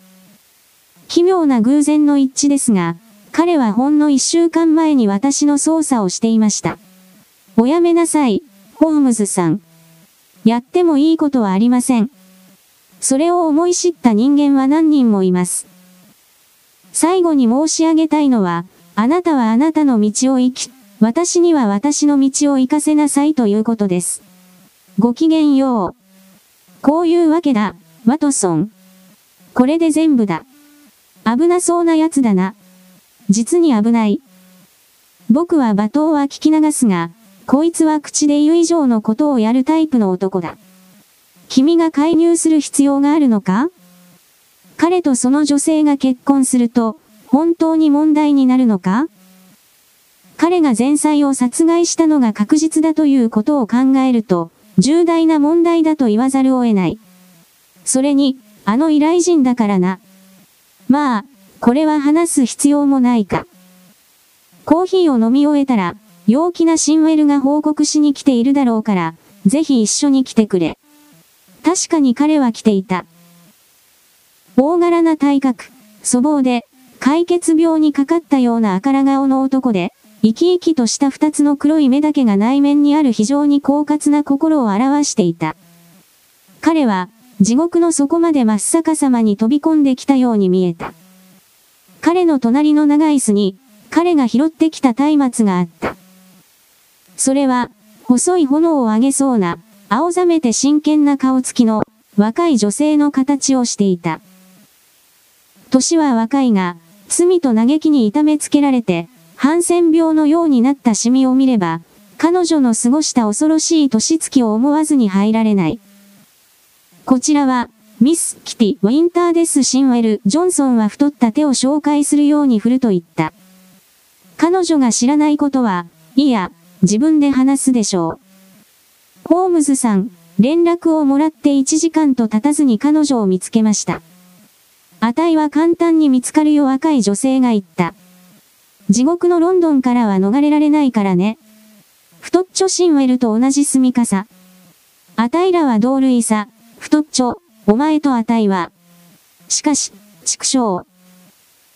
[1.08, 2.94] 奇妙な偶然の一致ですが、
[3.32, 6.78] 彼はほんの一週間前に私の捜査をしていました。
[7.56, 8.44] おやめなさい、
[8.76, 9.60] ホームズさん。
[10.44, 12.08] やってもいいことはありません。
[13.00, 15.66] それを思い知った人間は何人もいます。
[16.92, 20.70] 最後に申し上げたいのは、あなたはあなたの道を生き、
[21.00, 24.22] 私には私の道を行かせなさいということです。
[25.00, 25.94] ごきげんよう。
[26.80, 27.74] こういうわけだ、
[28.06, 28.70] ワトソン。
[29.60, 30.46] これで全部だ。
[31.26, 32.54] 危なそうな奴だな。
[33.28, 34.22] 実に危ない。
[35.30, 37.10] 僕は罵倒は聞き流すが、
[37.44, 40.56] こいつは口で言う以上のことをやるタイプの男だ。
[41.50, 43.68] 君が介入する必要があるのか？
[44.78, 49.08] 彼とその女性が結婚すると、本当に問題になるのか？
[50.38, 56.98] 彼が前妻を殺害したのが確実だということを考えると、重大な問題だと言わざるを得ない。
[57.84, 58.38] それに、
[58.70, 59.98] あの依頼人だからな。
[60.88, 61.24] まあ、
[61.58, 63.44] これは話す必要もないか。
[64.64, 65.96] コーヒーを飲み終えたら、
[66.28, 70.78] 陽気なシンウェルが報告しに来ているだろうから、ぜひ一緒に来てくれ。
[71.64, 73.06] 確かに彼は来ていた。
[74.56, 75.64] 大柄な体格、
[76.04, 76.64] 粗暴で、
[77.00, 85.56] 解決病にかかったような赤ら顔の男で、生き生きとした二つの黒い目だけが内面にある非常に狡猾な心を表していた。
[86.60, 87.08] 彼は、
[87.40, 90.92] 地獄の底まで真っ逆さまに飛び込んできたように見えた。
[92.02, 93.56] 彼の隣の長い椅子に、
[93.88, 95.96] 彼が拾ってきた松明があった。
[97.16, 97.70] それは、
[98.04, 101.82] 細い炎を上げそうな、青ざめて真剣な顔つきの、
[102.18, 104.20] 若い女性の形をしていた。
[105.70, 106.76] 年は若いが、
[107.08, 111.80] 罪と嘆きに痛めつけられて、ハンセン病のようになったシミを見れば、
[112.18, 115.80] 彼女の過ごした恐ろしい年月を思わずに入られない。
[117.10, 117.68] こちらは、
[118.00, 123.32] ミス・キティ・ウィンターデス・シンウェル・ジョンソンは太った手を紹介するように振ると言った。
[124.36, 128.20] 彼女が知らないことは、いや、自分で話すでしょ
[129.24, 129.28] う。
[129.28, 134.02] ホームズさん、連絡をもらって1時間と経たずに彼女を見つけました。
[135.00, 137.92] あたいは簡単に見つかるよ若い女性が言った。
[138.88, 141.38] 地獄のロンドンからは逃れられないからね。
[142.20, 144.28] 太っちょシンウェルと同じ住みかさ。
[145.16, 146.46] あたいらは同類さ。
[146.80, 148.72] 太っちょ、お前とあたいは。
[149.50, 149.92] しかし、
[150.24, 150.86] 畜生。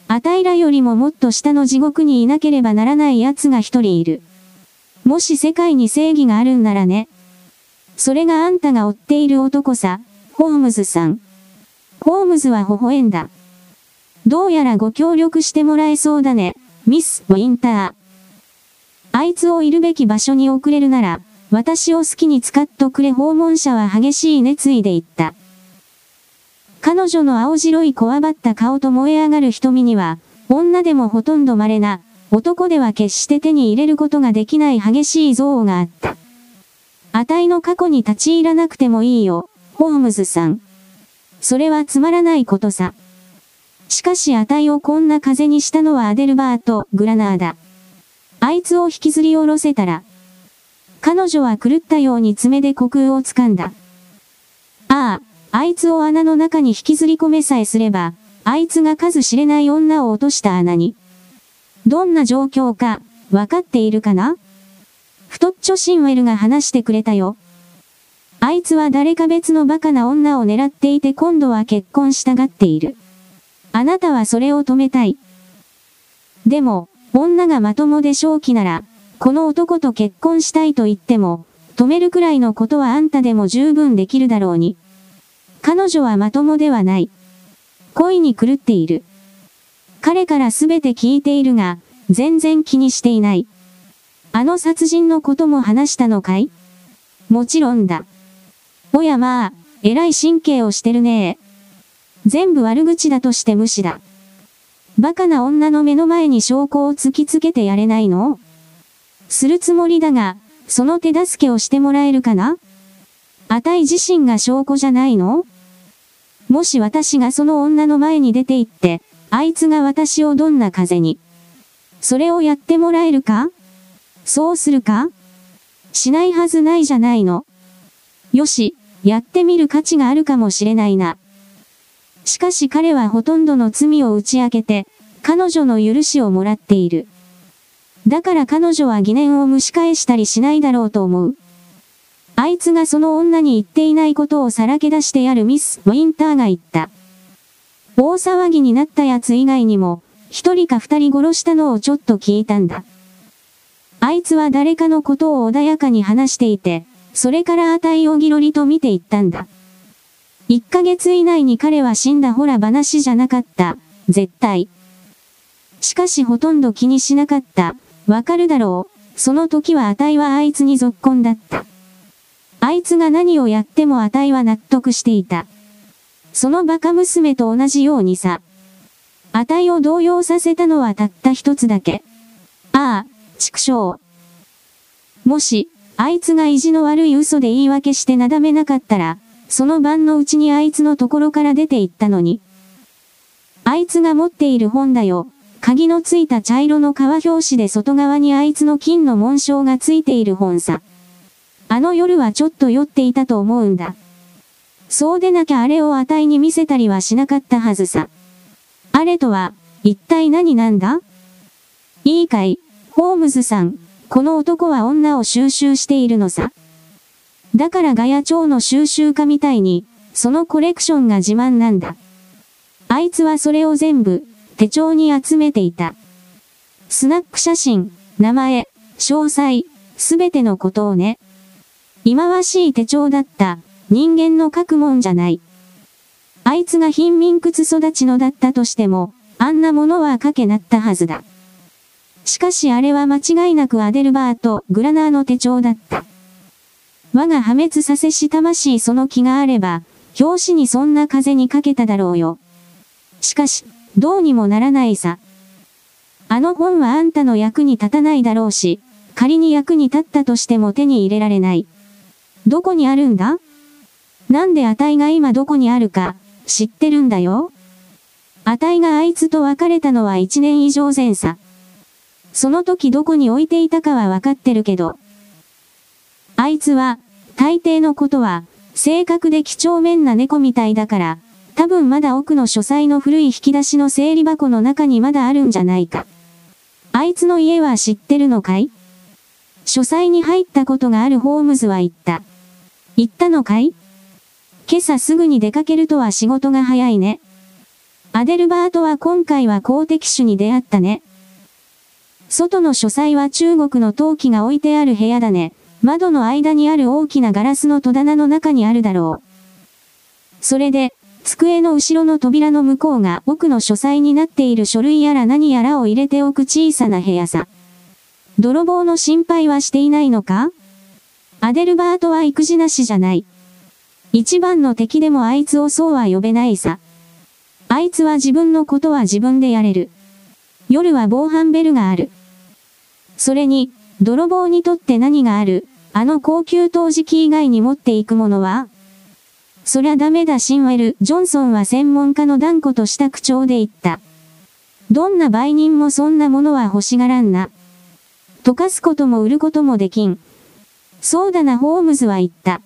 [0.09, 4.23] あたいらよりももっと下の地獄にいなければならない奴が一人いる。
[5.05, 7.09] もし世界に正義があるんならね。
[7.99, 10.01] それがあんたが追っている男さ、
[10.33, 11.21] ホームズさん。
[12.01, 13.29] ホームズは微笑んだ。
[14.27, 16.55] どうやらご協力してもらえそうだね、
[16.87, 17.93] ミス・ウィンター。
[19.13, 21.21] あいつをいるべき場所に送れるなら、
[21.55, 25.35] 私を好きに使っとくれ訪問者は激しい熱意で言った。
[26.81, 32.01] 彼女の青白いこわばった顔と燃え上がる瞳には、女でもほとんど稀な、
[32.33, 36.17] 男では決して手に入れることができない激しい憎悪があった。
[37.13, 40.61] あたいの過去に立ち入らなくてもいいよ、ホームズさん。
[41.41, 42.95] それはつまらないことさ。
[43.89, 47.55] しかし値をこんな風にしたのはアデルバート・グラナーだ。
[48.41, 50.03] あいつを引きずり下ろせたら。
[51.07, 53.73] 彼女は狂ったように爪で虚空を掴んだ。
[54.89, 55.21] ああ、
[55.53, 58.15] あいつを穴の中に引きずり込めさえすれば、
[58.45, 60.97] あいつが数知れない女を落とした穴に。
[61.87, 64.37] どんな状況か、わかっているかな？
[65.29, 67.37] 太っちょシンウェルが話してくれたよ。
[68.41, 72.97] あいつは誰か別のバカな女を狙っていて今度は結婚したがっている。
[73.73, 75.19] あなたはそれを止めたい。
[76.47, 78.85] でも、女がまともで正気なら、
[79.25, 84.77] この男と結婚したいと言っても、止めるくらいのことはあんたでも十分できるだろうに。
[85.63, 87.09] 彼女はまともではない。
[87.95, 89.03] 恋に狂っている。
[90.03, 91.79] 彼からすべて聞いているが、
[92.11, 93.47] 全然気にしていない。
[94.33, 96.51] あの殺人のことも話したのかい？
[97.31, 98.05] もちろんだ。
[98.93, 101.39] おやまあ、えらい神経をしてるね
[102.27, 104.01] 全部悪口だとして無視だ。
[104.99, 108.39] バカな女の目の前に証拠を突きつけてやれないの？
[109.29, 112.57] するつもりだが、その手助けをしてもらえるかな？
[113.49, 115.45] あたい自身が証拠じゃないの？
[116.49, 121.19] もし私がその女の前に出て行って、あいつが私をどんな風に。
[122.01, 123.49] それをやってもらえるか？
[124.25, 125.09] そうするか？
[125.93, 127.45] しないはずないじゃないの？
[128.33, 131.17] よし、やってみる価値があるかもしれないな。
[132.25, 134.87] しかし彼はほとんどの罪を打ち明けて、
[135.23, 137.07] 彼女の許しをもらっている。
[138.07, 141.35] だから彼女は疑念を蒸し返したりしないだろうと思う。
[142.37, 146.91] あいつがその女に言っていないことをさらけ出してやるミス・ウィンターが言った。
[147.97, 152.83] 大騒ぎになった奴以外にも、一人か二人殺したのをちょっと聞いたんだ。
[154.01, 159.47] あいつは誰かのことを穏やかに話していて、それから値をギロリと見ていったんだ。
[160.49, 163.77] 一ヶ月以内に彼は死んだほら話じゃなかった。
[164.09, 164.69] 絶対。
[165.81, 167.77] しかしほとんど気にしなかった。
[168.07, 169.19] わかるだろう。
[169.19, 171.65] その時は値はあいつに続婚だった。
[172.61, 175.47] あいつが何をやっても値は納得していた。
[176.33, 178.41] そのバカ娘と同じようにさ。
[179.33, 182.03] 値を動揺させたのはたった一つだけ。
[182.73, 183.07] ああ、
[183.39, 183.99] 畜生。
[185.25, 192.41] もし、あいつが意地の悪い嘘で言い訳してなだめなかったら、その晩のうちにあいつのところから出て行ったのに。
[193.65, 195.29] あいつが持っている本だよ。
[195.67, 200.83] 鍵のついた茶色の革表紙で外側にあいつの金の紋章がついている本さ。
[201.71, 203.95] あの夜はちょっと酔っていたと思うんだ。
[204.91, 208.11] そうでなきゃあれを値に見せたりはしなかったはずさ。
[208.93, 211.01] あれとは、一体何なんだ？
[212.05, 212.59] いいかい、
[212.91, 213.77] ホームズさん。
[214.11, 216.53] この男は女を収集しているのさ。
[217.57, 221.97] だからガヤ蝶の収集家みたいに、そのコレクションが自慢なんだ。
[222.89, 224.25] あいつはそれを全部、
[224.57, 225.95] 手帳に集めていた。
[226.89, 229.65] スナック写真、名前、詳細、
[229.97, 231.19] すべてのことをね。
[232.05, 233.59] 忌まわしい手帳だった、
[233.91, 235.41] 人間の書くもんじゃない。
[236.45, 241.25] あいつが貧民窟育ちのだったとしても、あんなものはかけなったはずだ。
[242.25, 246.05] しかしあれは間違いなくアデルバート・グラナーの手帳だった。
[247.13, 249.83] 我が破滅させし魂その気があれば、
[250.21, 252.39] 表紙にそんな風にかけただろうよ。
[253.21, 253.65] しかし、
[253.97, 255.19] どうにもならないさ。
[256.29, 258.81] あの本はあんたの役に立たないだろうし、
[259.15, 261.67] 仮に役に立ったとしても手に入れられない。
[262.47, 263.39] どこにあるんだ？
[264.29, 266.17] なんで値が今どこにあるか、
[266.47, 267.53] 知ってるんだよ
[268.45, 271.37] 値があいつと別れたのは一年以上前さ。
[272.33, 274.99] その時どこに置いていたかはわかってるけど。
[276.37, 276.99] あいつは、
[277.37, 281.19] 大抵のことは、正確で几帳面な猫みたいだから、
[281.55, 286.05] 多分まだ奥の書斎の古い引き出しの整理箱の中にまだあるんじゃないか。
[286.93, 288.71] あいつの家は知ってるのかい？
[289.65, 292.23] 書斎に入ったことがあるホームズは言った。
[292.97, 293.73] 言ったのかい？
[294.69, 297.21] 今朝すぐに出かけるとは仕事が早いね。
[298.13, 301.03] アデルバートは今回は公的種に出会ったね。
[302.29, 305.53] 外の書斎は中国の陶器が置いてある部屋だね。
[305.83, 309.23] 窓の間にある大きなガラスの戸棚の中にあるだろう。
[310.41, 310.95] それで、
[311.25, 317.49] 机の後ろの扉の向こうが奥の書斎になっている書類やら何やらを入れておく小さな部屋さ。
[318.39, 320.51] 泥棒の心配はしていないのか？
[321.41, 323.25] アデルバートは育児なしじゃない。
[324.13, 326.79] 一番の敵でもあいつをそうは呼べないさ。
[327.69, 329.89] あいつは自分のことは自分でやれる。
[330.69, 332.11] 夜は防犯ベルがある。
[333.17, 333.71] それに、
[334.03, 335.67] 泥棒にとって何がある？
[335.95, 338.69] あの高級陶磁器以外に持っていくものは？
[339.65, 343.99] そりゃダメだシンウェル・ジョンソンは専門家の断固とした口調で言った。
[344.91, 347.51] どんな売人もそんなものは欲しがらんな。
[348.43, 350.19] 溶かすことも売ることもできん。
[351.01, 352.61] そうだなホームズは言った。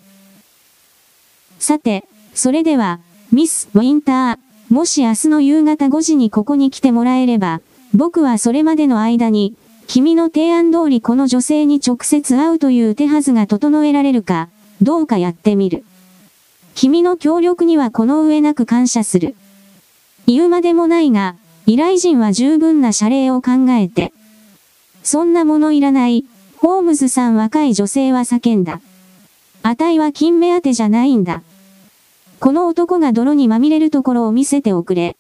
[1.61, 2.99] さて、それでは、
[3.33, 4.39] ミス・ウィンター、
[4.69, 7.61] もし明日の夕方5時にここに来てもらえれば、
[7.95, 9.55] 僕はそれまでの間に、
[9.87, 14.49] 君の提案通りこの女性に直接会うという手はずが整えられるか、
[14.83, 15.85] どうかやってみる。
[16.81, 19.35] 君の協力にはこの上なく感謝する。
[20.29, 21.35] 言うまでもないが、
[21.66, 24.12] 依頼人は十分な謝礼を考えて。
[25.03, 26.24] そんなものいらない、
[26.59, 28.81] ホームズさん若い女性は叫んだ。
[29.64, 31.43] 値は金目当てじゃないんだ。
[32.39, 35.16] この男が泥にまみれるところを見せておくれ。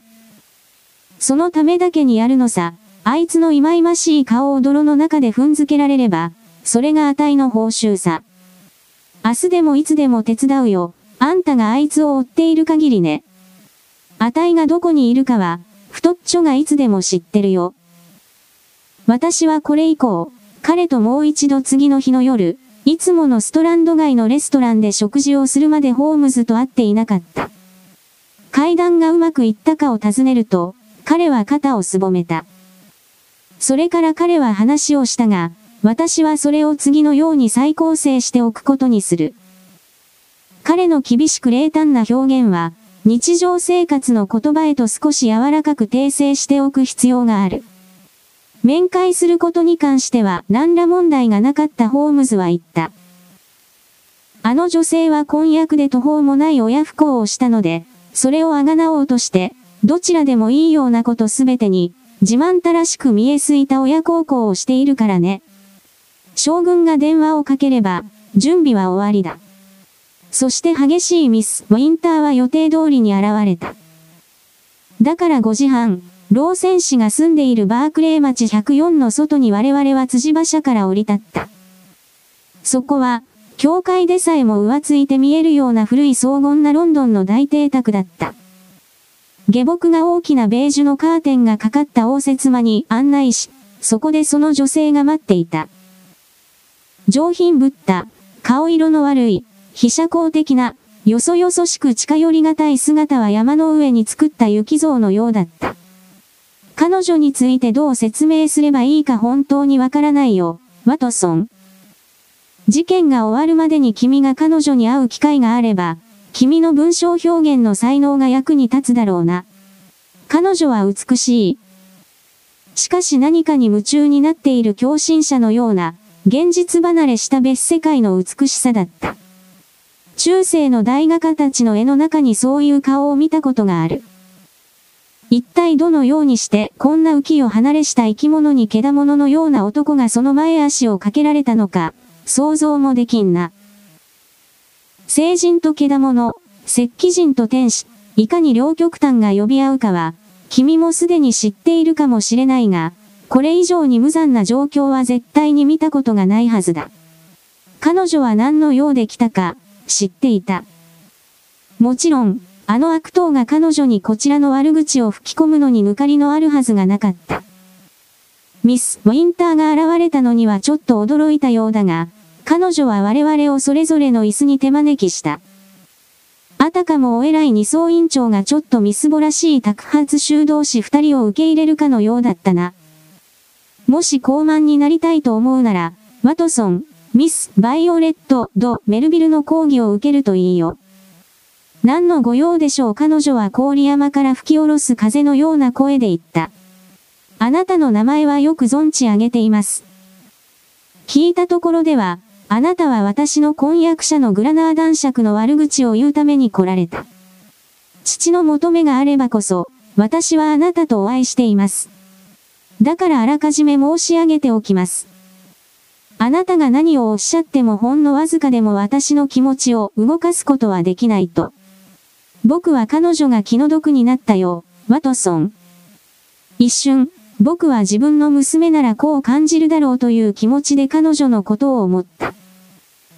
[1.18, 2.74] そのためだけにやるのさ。
[3.02, 6.30] あいつの忌々しい顔を泥の中で踏んづけられれば、
[6.62, 8.22] それが値の報酬さ。
[9.24, 10.94] 明日でもいつでも手伝うよ。
[11.20, 13.24] あんたがあいつを追っている限りね。
[14.18, 15.60] 値がどこにいるかは、
[15.90, 17.74] 太っちょがいつでも知ってるよ。
[19.06, 20.30] 私はこれ以降、
[20.62, 27.50] 彼ともう一度次の日の夜、いつものストランド街のレストランで食事をするまでホームズと会っていなかった。
[28.50, 32.44] 階段がうまくいったかを尋ねると、彼は肩をすぼめた。
[33.58, 35.50] それから彼は話をしたが、
[35.82, 39.34] 私はそれを次のように再構成しておくことにする。
[40.68, 42.74] 彼の厳しく冷淡な表現は、
[43.06, 47.64] 日常生活の言葉へと少し柔らかく訂正しておく必要がある。
[48.62, 52.90] 面会することに関しては何ら問題がなかったホームズは言った。
[54.42, 59.54] あの女性は婚約で途方もない親不幸をしたので、それをあがなおうとして、
[59.84, 65.40] どちらでもいいようなことすべてに、自慢たらしく見えすいた親孝行をしているからね。
[66.34, 68.04] 将軍が電話をかければ、
[68.36, 69.38] 準備は終わりだ。
[70.30, 73.74] そして激しいミス、ウィンターは予定通りに現れた。
[75.00, 81.48] だから5時半、老戦士が住んでいるバークレー町104の外に我々は辻馬車から降り立った。
[82.62, 83.22] そこは、
[83.56, 88.34] 教会でさえも浮ついて見えるような古い荘厳なロンドンの大邸宅だった。
[89.48, 93.48] 下僕が大きなベージュのカーテンがかかった応接間に案内し、
[93.80, 95.68] そこでその女性が待っていた。
[97.08, 98.06] 上品ぶった、
[98.42, 99.44] 顔色の悪い、
[99.78, 100.74] 飛車公的な、
[101.06, 105.76] よそよそしく近寄りがたい姿は山の上に作った雪像のようだった。
[106.74, 111.48] 彼女についてどう説明すればいいか本当にわからないよ、ワトソン。
[112.66, 115.96] 事件が終わるまでに君が彼女に会う機会があれば、
[116.32, 119.44] 君の文章表現の才能が役に立つだろうな。
[120.26, 121.58] 彼女は美しい。
[122.74, 125.94] しかし何かに夢中になっている共振者のような、
[126.26, 129.14] 現実離れした別世界の美しさだった。
[130.18, 134.02] 中世の大画家たちの絵の中にそういう顔を見たことがある。
[135.30, 141.94] 一体どのようにしてこんな浮世離れした生き物にけだものような男がその前足をかけられたのか、
[142.26, 143.52] 想像もできんな。
[145.06, 146.34] 聖人と獣、
[146.66, 150.14] 石器人と天使、いかに両極端が呼び合うかは、
[150.48, 152.92] 君もすでに知っているかもしれないが、
[153.28, 156.90] これ以上に無残な状況は絶対に見たことがないはずだ。
[157.78, 159.56] 彼女は何の用で来たか、
[159.88, 160.64] 知っていた。
[161.78, 167.42] もちろん、あの悪党が彼女にこちらの悪口を吹き込むのに抜かりのあるはずがなかった。
[168.64, 172.08] ミス・ウィンターが現れたのにはちょっと驚いたようだが、
[172.44, 175.40] 彼女は我々をそれぞれの椅子に手招きした。
[176.58, 182.74] あたかもお偉い二層委員長がちょっとみすぼらしい宅発修道士二人を受け入れるかのようだったな。
[183.86, 186.84] もし高慢になりたいと思うなら、ワトソン、
[187.14, 190.76] ミス・バイオレット・ド・メルビルの講義を受けるといいよ。
[191.82, 192.94] 何の御用でしょう？
[192.94, 196.50] 彼女は郡山から吹き下ろす風のような声で言った。
[197.38, 199.84] あなたの名前はよく存じ上げています。
[201.06, 207.06] 聞いたところでは、あなたは私の婚約者のグラナー男爵の悪口を言うために来られた。
[208.04, 211.88] 父の求めがあればこそ、私はあなたとお会いしています。
[212.82, 215.06] だからあらかじめ申し上げておきます。
[216.20, 221.52] あなたが何をおっしゃってもほんのわずかでも私の気持ちを動かすことはできないと。
[222.44, 225.52] 僕は彼女が気の毒になったよ、ワトソン。
[226.58, 227.08] 一瞬、
[227.40, 232.34] 僕は自分の娘ならこう感じるだろうという気持ちで彼女のことを思った。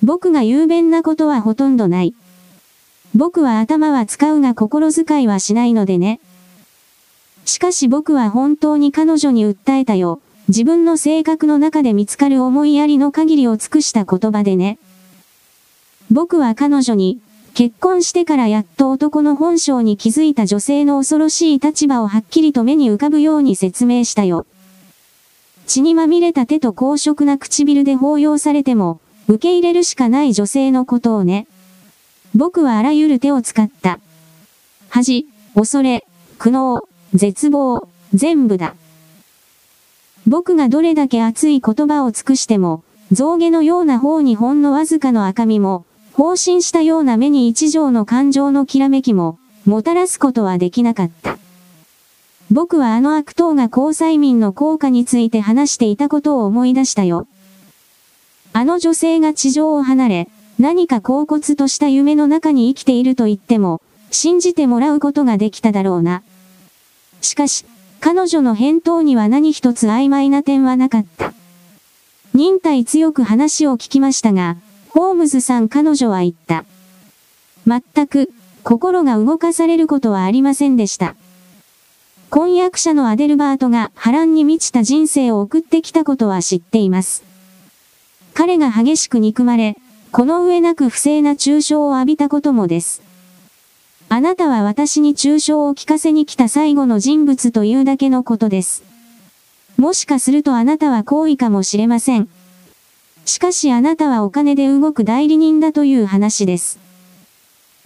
[0.02, 2.14] 僕が雄弁なことはほとんどない。
[3.14, 6.20] 僕は頭は使うが心遣いはしないのでね。
[7.46, 10.20] しかし僕は本当に彼女に訴えたよ。
[10.50, 14.80] 自分の性格の中で見つかる思いやりの限りを尽くした言葉でね。
[16.10, 17.20] 僕は彼女に、
[17.54, 24.44] 結婚してからやっと男の本性に気づいた女性の恐ろしい立場をはっきりと目に浮かぶように説明したよ。
[25.68, 31.46] 血にまみれた手と高色な唇で抱擁されても、受け入れるしかない女性のことをね。
[32.34, 34.00] 僕はあらゆる手を使った。
[34.88, 36.04] 恥、恐れ、
[36.38, 36.80] 苦悩、
[37.14, 38.74] 絶望、全部だ。
[40.26, 51.38] 僕がどれだけ熱い言葉を尽くしても、象牙のような方にほんのわずかの赤みも、放心したような目に一条の感情のきらめきも、もたらすことはできなかった。
[52.50, 57.26] 僕はあの悪党が交際民の効果について話していたことを思い出したよ。
[58.52, 66.22] あの女性が地上を離れ、何か恍惚とした夢の中に生きていると言っても、信じてもらうことができただろうな。
[67.20, 67.64] しかし、
[68.00, 71.34] 彼女の返答には何一つ曖昧な点はなかった。
[72.32, 74.56] 忍耐強く話を聞きましたが、
[74.88, 76.64] ホームズさん彼女は言った。
[77.66, 78.30] 全く、
[78.64, 81.14] 心が動かされることはありませんでした。
[82.30, 87.24] 婚約者のアデルバートが波乱に満ちた人生を送ってきたことは知っています。
[88.32, 89.76] 彼が激しく憎まれ、
[90.12, 93.09] この上なく不正な抽象を浴びたこともです。
[94.12, 98.82] あなたは私に抽象を聞かせに来た最後の人物というだけのことです。
[99.76, 102.28] もしかするとあなたは好意かもしれません。
[103.24, 106.80] しかしあなたはお金で動く代理人だという話です。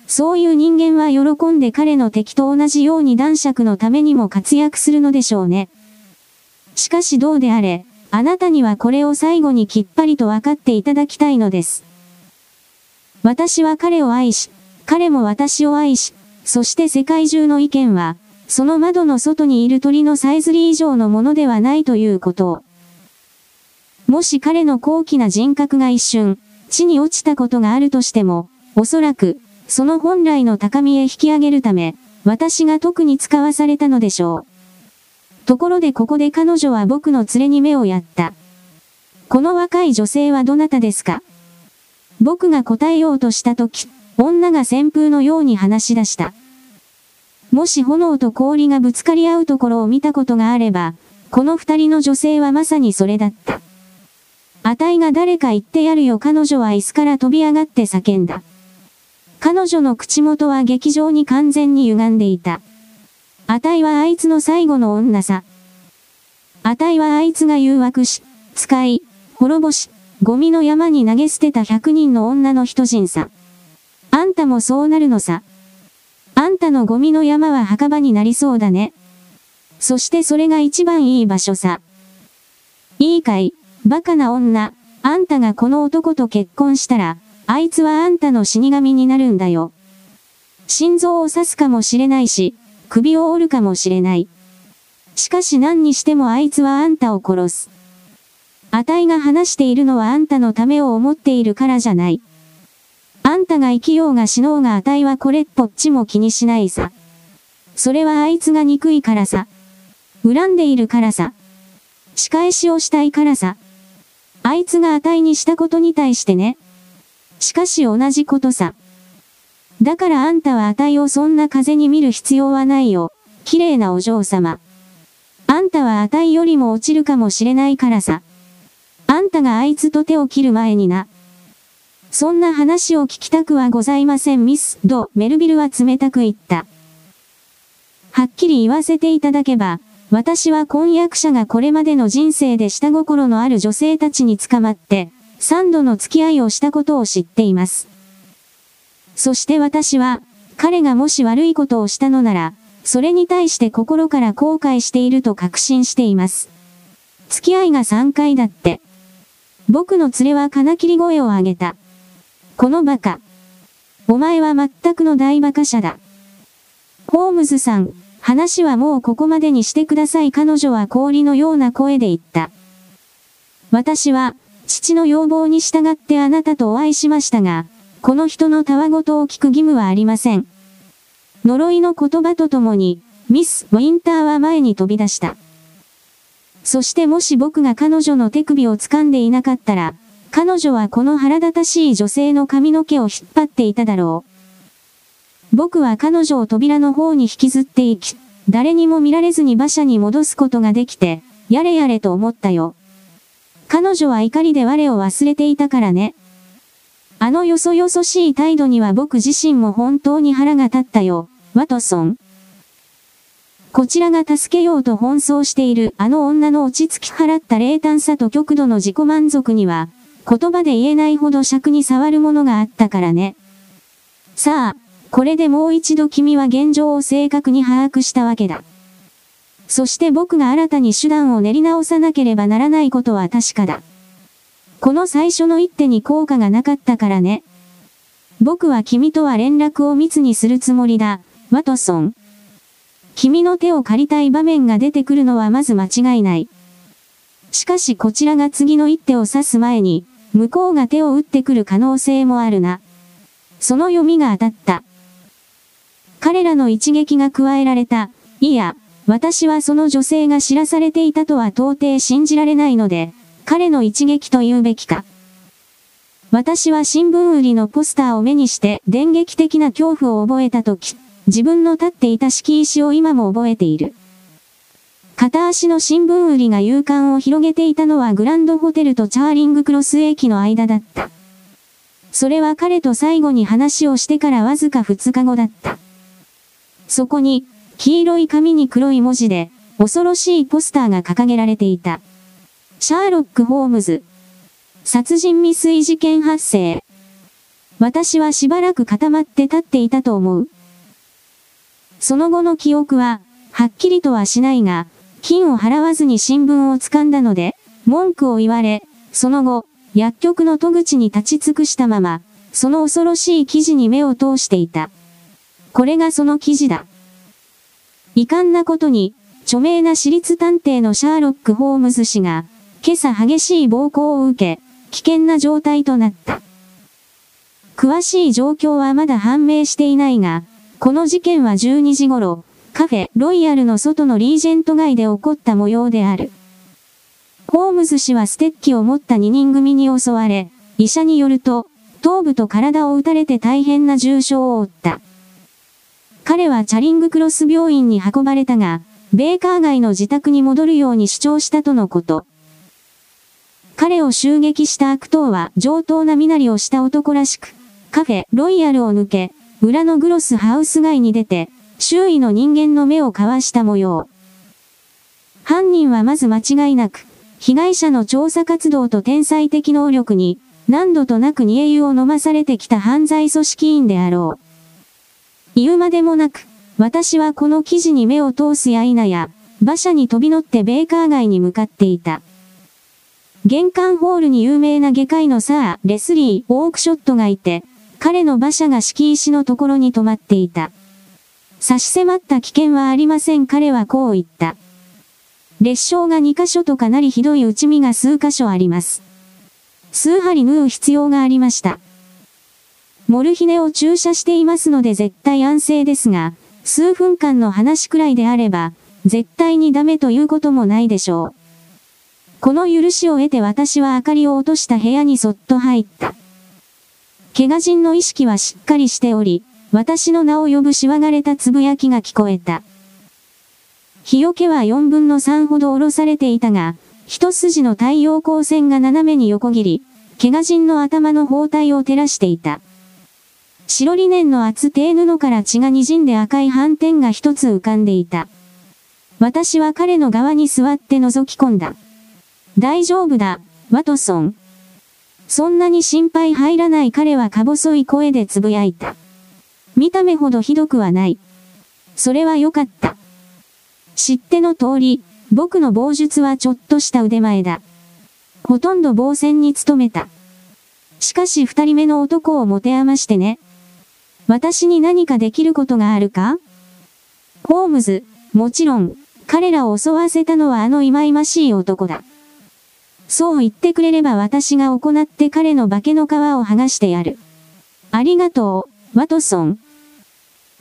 [0.06, 5.68] そういう人間は喜んで彼の敵と同じように男爵のためにも活躍するのでしょうね。
[6.74, 11.84] しかしどうであれ、あなたにはこれを最後にきっぱりと分かっていただきたいのです。
[13.22, 14.48] 私は彼を愛し、
[14.86, 16.12] 彼も私を愛し、
[16.44, 18.16] そして世界中の意見は、
[18.48, 22.62] その窓の外にいる鳥のさえずり以上のものではないということを。
[24.06, 34.44] もし彼の高貴な人格が一瞬、地に落ちたことがあるとしても、おそらく、その本来の高みへ引き上げるため、私が特に使わされたのでしょ
[35.42, 35.46] う。
[35.46, 38.34] ところでここで彼女は僕の連れに目をやった。
[39.28, 41.22] この若い女性はどなたですか？
[42.20, 46.32] 僕が答えようとしたとき、女が旋風のように話し出した。
[47.50, 50.94] もし炎と氷がぶつかり合うところを見たことがあれば、
[51.30, 53.60] この二人の女性はまさにそれだった。
[54.62, 58.42] あたいが誰か言ってやるよ彼女は椅子から飛び上がって叫んだ。
[59.40, 62.60] 彼女の口元は劇場に完全に歪んでいた。
[63.46, 65.44] あたいはあいつの最後の女さ。
[66.62, 68.22] あたいはあいつが誘惑し、
[68.54, 69.02] 使い、
[69.34, 69.90] 滅ぼし、
[70.22, 73.28] ゴミの山に投げ捨てた百人の女の人人さ。
[74.14, 75.42] あんたもそうなるのさ。
[76.36, 78.92] あんたのゴミの山は墓場になりそうだね。
[79.80, 81.80] そしてそれが一番いい場所さ。
[83.00, 83.54] いいかい、
[83.84, 87.16] バカな女、あんたがこの男と結婚したら、
[87.48, 89.72] あいつはあんたの死神になるんだよ。
[90.68, 92.54] 心臓を刺すかもしれないし、
[92.88, 94.28] 首を折るかもしれない。
[95.16, 97.68] しかし何にしてもあいつはあんたを殺す。
[98.70, 102.20] あたいが話しているのはあんたのためを思っているからじゃない。
[103.26, 106.92] あんたが生きようが死のうがあたいはこれっぽっちも気にしないさ。
[107.74, 109.46] それはあいつが憎いからさ。
[110.22, 111.32] 恨んでいるからさ。
[112.16, 113.56] 仕返しをしたいからさ。
[114.42, 116.58] あいつが値にしたことに対してね。
[117.40, 118.74] しかし同じことさ。
[119.80, 123.10] だからあんたは値をそんな風に見る必要はないよ。
[123.46, 124.60] 綺麗なお嬢様。
[125.46, 128.20] あんたは値よりも落ちるかもしれないからさ。
[129.06, 131.06] あんたがあいつと手を切る前にな。
[132.14, 136.64] そんな話を聞きたくはございませんミス・ド・メルビルは冷たく言った。
[138.12, 139.80] はっきり言わせていただけば、
[140.12, 145.10] 私は婚約者がこれまでの人生で下心のある女性たちに捕まって、
[145.40, 147.88] 三度の付き合いをしたことを知っています。
[149.16, 150.22] そして私は、
[150.56, 152.54] 彼がもし悪いことをしたのなら、
[152.84, 156.48] それに対して心から後悔していると確信しています。
[157.28, 158.80] 付き合いが3回だって。
[159.68, 161.74] 僕の連れは金切り声を上げた。
[162.56, 163.18] このバカ。
[164.06, 165.98] お前は全くの大馬鹿者だ。
[167.08, 167.90] ホームズさん、
[168.20, 172.50] 話はもうここまでにしてください彼女は氷のような声で言った。
[173.72, 174.36] 私は、
[174.68, 177.66] 父の要望に従ってあなたとお会いしましたが、
[178.02, 180.46] この人のたわごとを聞く義務はありません。
[181.44, 185.36] 呪いの言葉とともに、ミス・ウィンターは前に飛び出した。
[186.62, 189.94] そしてもし僕が彼女の手首を掴んでいなかったら、
[190.36, 194.24] 彼女はこの腹立たしい女性の髪の毛を引っ張っていただろ
[195.52, 195.56] う。
[195.56, 198.16] 僕は彼女を扉の方に引きずっていき、
[198.50, 202.74] 誰にも見られずに馬車に戻すことができて、やれやれと思ったよ。
[203.68, 206.16] 彼女は怒りで我を忘れていたからね。
[207.20, 212.16] あのよそよそしい態度には僕自身も本当に腹が立ったよ、ワトソン。
[213.70, 219.90] こちらが助けようと奔走しているあの女の落ち着き払った冷淡さと極度の自己満足には、
[220.26, 223.36] 言葉で言えないほど尺に触るものがあったからね。
[224.36, 224.76] さあ、
[225.10, 228.62] これでもう一度君は現状を正確に把握したわけだ。
[229.68, 233.82] そして僕が新たに手段を練り直さなければならないことは確かだ。
[234.80, 237.42] この最初の一手に効果がなかったからね。
[238.40, 241.20] 僕は君とは連絡を密にするつもりだ、
[241.50, 242.14] ワトソン。
[243.14, 246.48] 君の手を借りたい場面が出てくるのはまず間違いない。
[247.52, 250.04] しかしこちらが次の一手を指す前に、
[250.34, 252.80] 向こうが手を打ってくる可能性もあるな。
[253.60, 254.82] その読みが当たった。
[256.18, 258.10] 彼らの一撃が加えられた。
[258.40, 258.76] いや、
[259.06, 263.12] 私はその女性が知らされていたとは到底信じられないので、
[263.44, 265.04] 彼の一撃と言うべきか。
[266.32, 270.96] 私は新聞売りのポスターを目にして電撃的な恐怖を覚えたとき、
[271.28, 273.94] 自分の立っていた敷石を今も覚えている。
[275.16, 281.08] 片足の新聞売りが勇敢を広げていたのはグランドホテルとチャーリングクロス駅の間だった。
[282.10, 285.78] それは彼と最後に話をしてからわずか2日後だった。
[286.88, 287.44] そこに、
[287.78, 292.00] 黄色い紙に黒い文字で、恐ろしいポスターが掲げられていた。
[292.78, 294.02] シャーロック・ホームズ。
[294.84, 296.84] 殺人未遂事件発生。
[297.78, 300.48] 私はしばらく固まって立っていたと思う。
[301.98, 303.20] その後の記憶は、
[303.52, 304.86] はっきりとはしないが、
[305.24, 307.56] 金を払わずに新聞を掴んだので、
[307.86, 309.64] 文句を言われ、その後、
[309.94, 312.20] 薬局の戸口に立ち尽くしたまま、
[312.52, 314.90] その恐ろしい記事に目を通していた。
[315.72, 316.84] これがその記事だ。
[318.14, 319.14] 遺憾なことに、
[319.44, 322.44] 著名な私立探偵のシャーロック・ホームズ氏が、
[322.86, 326.42] 今朝激しい暴行を受け、危険な状態となった。
[327.78, 330.42] 詳しい状況はまだ判明していないが、
[330.80, 332.44] この事件は12時頃、
[332.74, 336.32] カフェ、ロイヤルの外のリージェント街で起こった模様である。
[337.46, 341.68] ホームズ氏はステッキを持った2人組に襲われ、医者によると、
[342.02, 345.00] 頭部と体を撃たれて大変な重傷を負った。
[346.24, 348.80] 彼はチャリングクロス病院に運ばれたが、
[349.12, 352.26] ベーカー街の自宅に戻るように主張したとのこと。
[353.76, 357.54] 彼を襲撃した悪党は上等な身なりをした男らしく、
[357.92, 364.08] カフェ、ロイヤルを抜け、裏のグロスハウス街に出て、周囲の人間の目をかわした模様。
[365.42, 367.06] 犯人はまず間違いなく、
[367.38, 374.38] 被害者の調査活動と天才的能力に、何度となく煮え湯を飲まされてきた犯罪組織員であろ
[375.56, 375.60] う。
[375.60, 376.46] 言うまでもなく、
[376.78, 379.28] 私はこの記事に目を通すや否や、
[379.60, 382.22] 馬車に飛び乗ってベーカー街に向かっていた。
[383.44, 387.62] 玄関ホールに有名な外科医のサー・レスリー・オークショットがいて、
[387.98, 390.70] 彼の馬車が敷石のところに止まっていた。
[391.66, 394.54] 差し迫った危険はありません彼はこう言った。
[395.62, 399.00] 列車が2箇所とかなりひどい打ち身が数箇所あります。
[399.90, 401.78] 数針縫う必要がありました。
[403.08, 406.34] モルヒネを注射していますので絶対安静ですが、
[406.64, 408.74] 数分間の話くらいであれば、
[409.06, 411.34] 絶対にダメということもないでしょう。
[412.40, 416.14] この許しを得て私は明かりを落とした部屋にそっと入った。
[417.34, 419.42] 怪我人の意識はしっかりしており、
[419.74, 422.62] 私の名を呼ぶしわがれたつぶやきが聞こえた。
[424.04, 426.76] 日よけは4分の3ほど下ろされていたが、
[427.08, 429.82] 一筋の太陽光線が斜めに横切り、
[430.22, 432.60] 怪我人の頭の包帯を照らしていた。
[433.66, 438.28] 白リネンの厚手布から血が滲んで赤い斑点が一つ浮かんでいた。
[439.18, 441.74] 私は彼の側に座って覗き込んだ。
[442.56, 443.40] 大丈夫だ、
[443.72, 444.36] ワトソン。
[445.26, 448.94] そんなに心配入らない彼はか細い声で呟いた。
[449.76, 451.18] 見た目ほどひどくはない。
[451.96, 452.96] それは良かった。
[453.96, 455.02] 知っての通り、
[455.32, 457.60] 僕の棒術はちょっとした腕前だ。
[458.44, 460.08] ほとんど棒線に努めた。
[461.00, 463.38] しかし二人目の男を持て余してね。
[464.26, 466.38] 私に何かできることがあるか？
[467.42, 468.94] ホームズ、もちろん、
[469.26, 472.02] 彼らを襲わせたのはあの忌々しい男だ。
[473.06, 477.18] そう言ってくれれば私が行って彼の化けの皮を剥がしてやる。
[477.90, 479.58] ありがとう、ワトソン。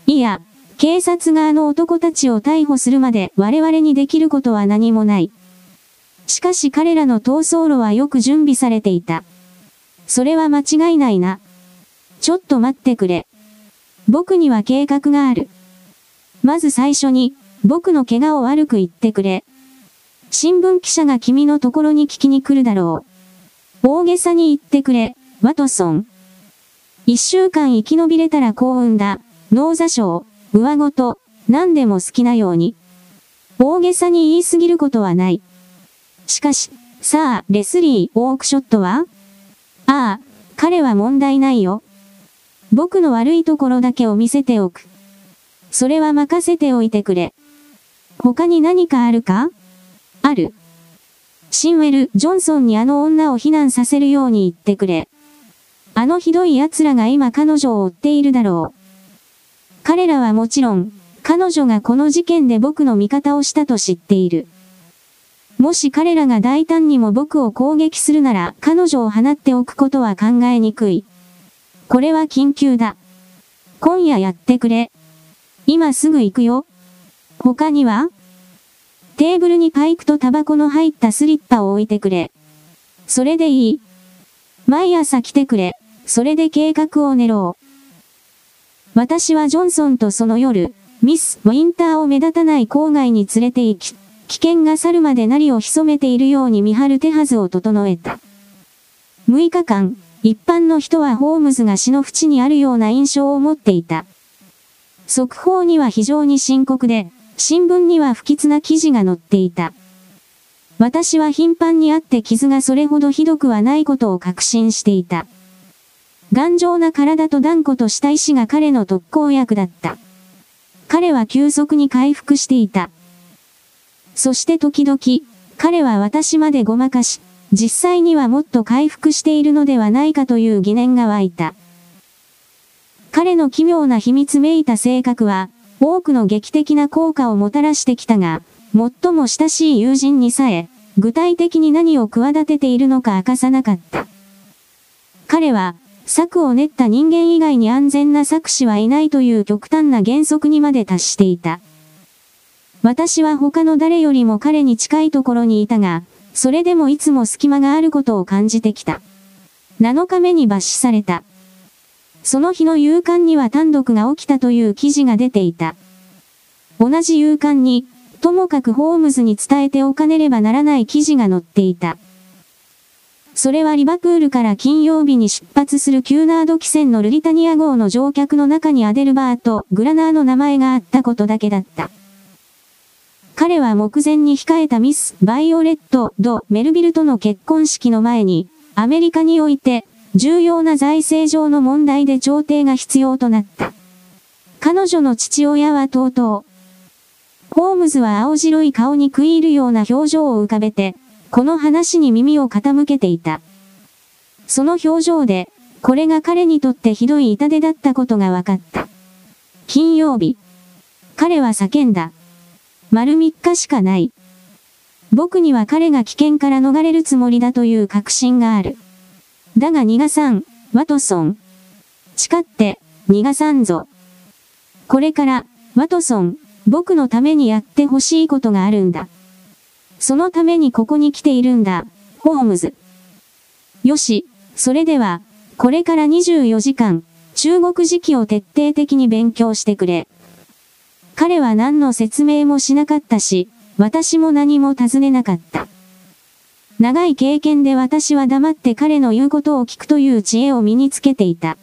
[0.08, 0.42] いや、
[0.78, 5.32] 警察があの男たちを逮捕するまで我々にできることは何もない。
[6.28, 9.24] しかし彼らの逃走路はよく準備されていた。
[10.08, 11.40] それは間違いないな。
[12.20, 13.28] ちょっと待ってくれ。
[14.10, 15.48] 僕には計画がある。
[16.44, 17.34] まず最初に、
[17.64, 19.46] 僕の怪我を悪く言ってくれ。
[20.30, 23.06] 新聞記者が君のところに聞きに来るだろ
[23.84, 23.88] う。
[23.88, 26.08] 大げさに言ってくれ、ワトソン。
[27.06, 29.20] 一週間生き延びれたら幸運だ。
[29.54, 32.76] 脳座症、上ごと、何でも好きなように。
[33.60, 35.44] 大げさに言いすぎることはない。
[36.26, 39.06] しかし、さあ、レスリー、オークショットは？
[39.86, 40.20] ああ、
[40.56, 41.84] 彼は問題ないよ。
[42.72, 44.88] 僕の悪いところだけを見せておく。
[45.70, 47.36] それは任せておいてくれ。
[48.18, 49.50] 他に何かあるか？
[50.24, 50.52] ある。
[51.52, 55.10] シンウェル・ジョンソンにあの女を避難させるように言ってくれ。
[55.94, 58.83] あのひどい奴らが今彼女を追っているだろう。
[59.84, 60.92] 彼らはもちろん、
[61.24, 64.48] 彼女がこの事件で僕の味方をしたと知っている。
[65.58, 71.06] もし彼らが大胆にも僕を攻撃するなら彼女を放っておくことは考えにくい。
[71.88, 72.96] これは緊急だ。
[73.80, 74.92] 今夜やってくれ。
[75.68, 76.66] 今すぐ行くよ。
[77.40, 78.10] 他には
[79.18, 82.32] テーブルにパイプとタバコの入ったスリッパを置いてくれ。
[83.06, 83.82] それでいい。
[84.66, 85.74] 毎朝来てくれ。
[86.06, 87.63] それで計画を練ろう。
[88.96, 93.96] 私はジョンソンとその夜、ミス・ウィンターを目立たない郊外に連れて行き、
[94.28, 98.20] 危険が去るまで何を潜めているように見張る手はずを整えた。
[99.30, 104.06] 6日間、一般の人はホームズが死の淵にあるような印象を持っていた。
[105.08, 109.74] 速報には非常に深刻で、新聞には不吉な記事が載っていた。
[110.78, 115.26] 私は頻繁にあって傷がそれほどひどくはないことを確信していた。
[116.34, 120.00] 頑丈な体と断固とした意志が彼の特効薬だった。
[120.88, 122.90] 彼は急速に回復していた。
[124.16, 125.00] そして時々、
[125.58, 127.22] 彼は私までごまかし、
[127.52, 131.54] 実際にはもっと回復しているのではないかという疑念が湧いた。
[133.12, 138.42] 彼の奇妙な秘密めいた性格は、多くの劇的な効果をもたらしてきたが、
[138.74, 140.68] 最も親しい友人にさえ、
[140.98, 144.08] 具体的に何を企てているのか明かさなかった。
[145.28, 145.76] 彼は、
[146.06, 151.60] 策を練った人間以外に安全な策士はいないという極端な原則にまで達していた。
[152.82, 159.02] 私は他の誰よりも彼に近いところにいたが、それでもいつも隙間があることを感じてきた。
[159.80, 161.24] 7日目に抜死された。
[162.24, 165.76] その日の夕刊には単独が起きたという記事が出ていた。
[166.80, 167.86] 同じ夕刊に、
[168.20, 171.98] ともかくホームズに伝えておかねればならない記事が載っていた。
[173.36, 181.90] それはリバプールから金曜日に出発するキューナード汽船のルリタニア号の乗客の中にアデルバート・グラナーの名前があったことだけだった。
[183.36, 193.74] 彼は目前に控えたミス・バイオレット・ド・メルビルとの結婚式の前に、アメリカにおいて、重要な財政上の問題で調停が必要となった。
[194.60, 196.46] 彼女の父親はとうと
[197.52, 197.56] う。
[197.56, 200.96] ホームズは青白い顔に食い入るような表情を浮かべて、
[201.34, 203.42] この話に耳を傾けていた。
[204.46, 205.50] その表情で、
[205.82, 208.88] これが彼にとってひどい痛手だったことが分かった。
[209.66, 210.38] 金曜日。
[211.16, 212.12] 彼は叫んだ。
[212.92, 214.12] 丸3日しかない。
[215.12, 218.78] 僕には彼が危険から逃れるつもりだという確信がある。
[219.58, 221.40] だが逃がさん、ワトソン。
[222.16, 222.80] 誓って、
[223.10, 223.88] 逃がさんぞ。
[224.88, 229.08] これから、ワトソン、僕のためにやってほしいことがあるんだ。
[230.04, 231.86] そのためにここに来ているんだ、
[232.20, 232.74] ホームズ。
[233.86, 235.22] よし、それでは、
[235.56, 240.10] これから24時間、中国時期を徹底的に勉強してくれ。
[241.16, 243.48] 彼は何の説明もしなかったし、
[243.78, 245.70] 私も何も尋ねなかった。
[246.82, 251.58] 長い経験で私は黙って彼の言うことを聞くという知恵を身につけていた。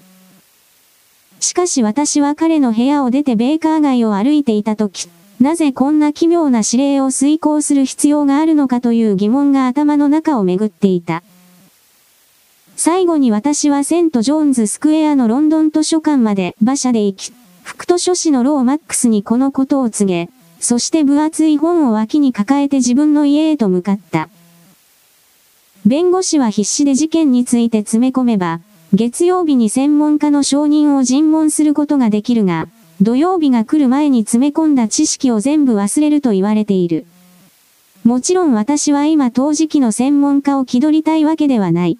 [1.41, 5.11] しかし私は彼の部屋を出てベーカー街を歩いていた時、
[5.41, 11.22] なぜこんな奇妙な指令を遂行する必要があるのかという疑問が頭の中をめぐっていた。
[12.76, 17.32] 最後に私はセントジョーンズスクエアのロンドン図書館まで馬車で行き、
[17.62, 20.30] 副図書士のローマックスにこのことを告げ、
[20.61, 24.28] そして分厚い本を脇に抱えて自分の家へと向かった。
[25.86, 28.61] 弁護士は必死で事件について詰め込めば、
[28.93, 32.68] 月曜日に専門家の承認を尋問することができるが、
[33.03, 37.07] 土曜日が来る前に詰め込んだ知識を全部忘れると言われている。
[38.05, 41.99] もちろん私は今当時期の専門家を気取りたいわけではない。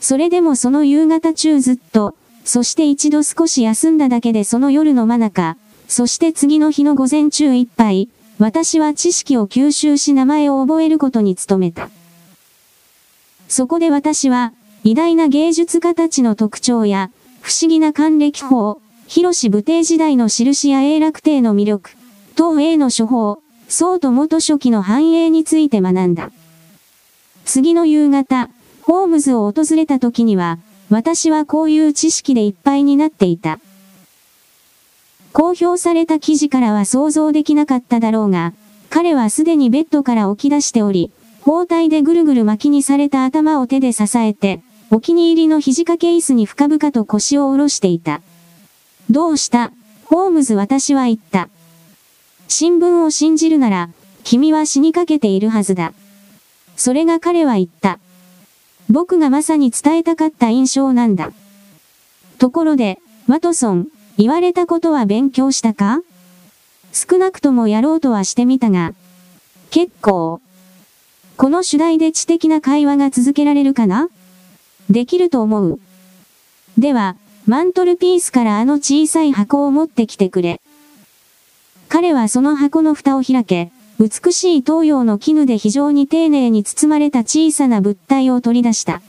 [0.00, 11.88] それでもその夕方中ずっと、そして一度少し休んだだけでその夜の真中、そして次の日の午前中いっぱい、私は知識を吸収し名前を覚えることに努めた。
[13.48, 14.52] そこで私は、
[14.84, 21.90] 偉大な芸術家たちの特徴や、不思議な還暦法、広し武帝時代の印や永楽帝の魅力、
[22.36, 26.30] 東英の処方、宋と元初期の繁栄について学んだ。
[27.46, 28.50] 次の夕方、
[28.82, 30.58] ホームズを訪れた時には、
[30.90, 33.60] 私はこういう知識でいっぱいになっていた。
[35.32, 38.52] 公表された記事からは想像できなかっただろうが、
[38.90, 48.20] 彼はすでにベッドから起き出しており、包帯でぐるぐる巻きにされた頭を手で支えて、お気に入りの肘掛け椅子に深々と腰を下ろしていた。
[49.10, 49.72] どうした？
[50.04, 51.48] ホームズ私は言った。
[52.46, 53.90] 新聞を信じるなら、
[54.22, 55.94] 君は死にかけているはずだ。
[56.76, 57.98] それが彼は言った。
[58.90, 61.32] 僕がまさに伝えたかった印象なんだ。
[62.38, 66.00] ところで、ワトソン、言われたことは勉強したか？
[66.92, 68.92] 少なくともやろうとはしてみたが、
[69.70, 70.40] 結構。
[71.36, 74.08] この主題で知的な会話が続けられるかな？
[74.90, 75.80] できると思う。
[76.76, 77.16] では、
[77.48, 80.60] マントルピースからあの小さい箱を持ってきてくれ。
[81.88, 89.00] 彼はその箱の蓋を開け、美しい東洋の絹で非常に丁寧に包まれた小さな物体を取り出した。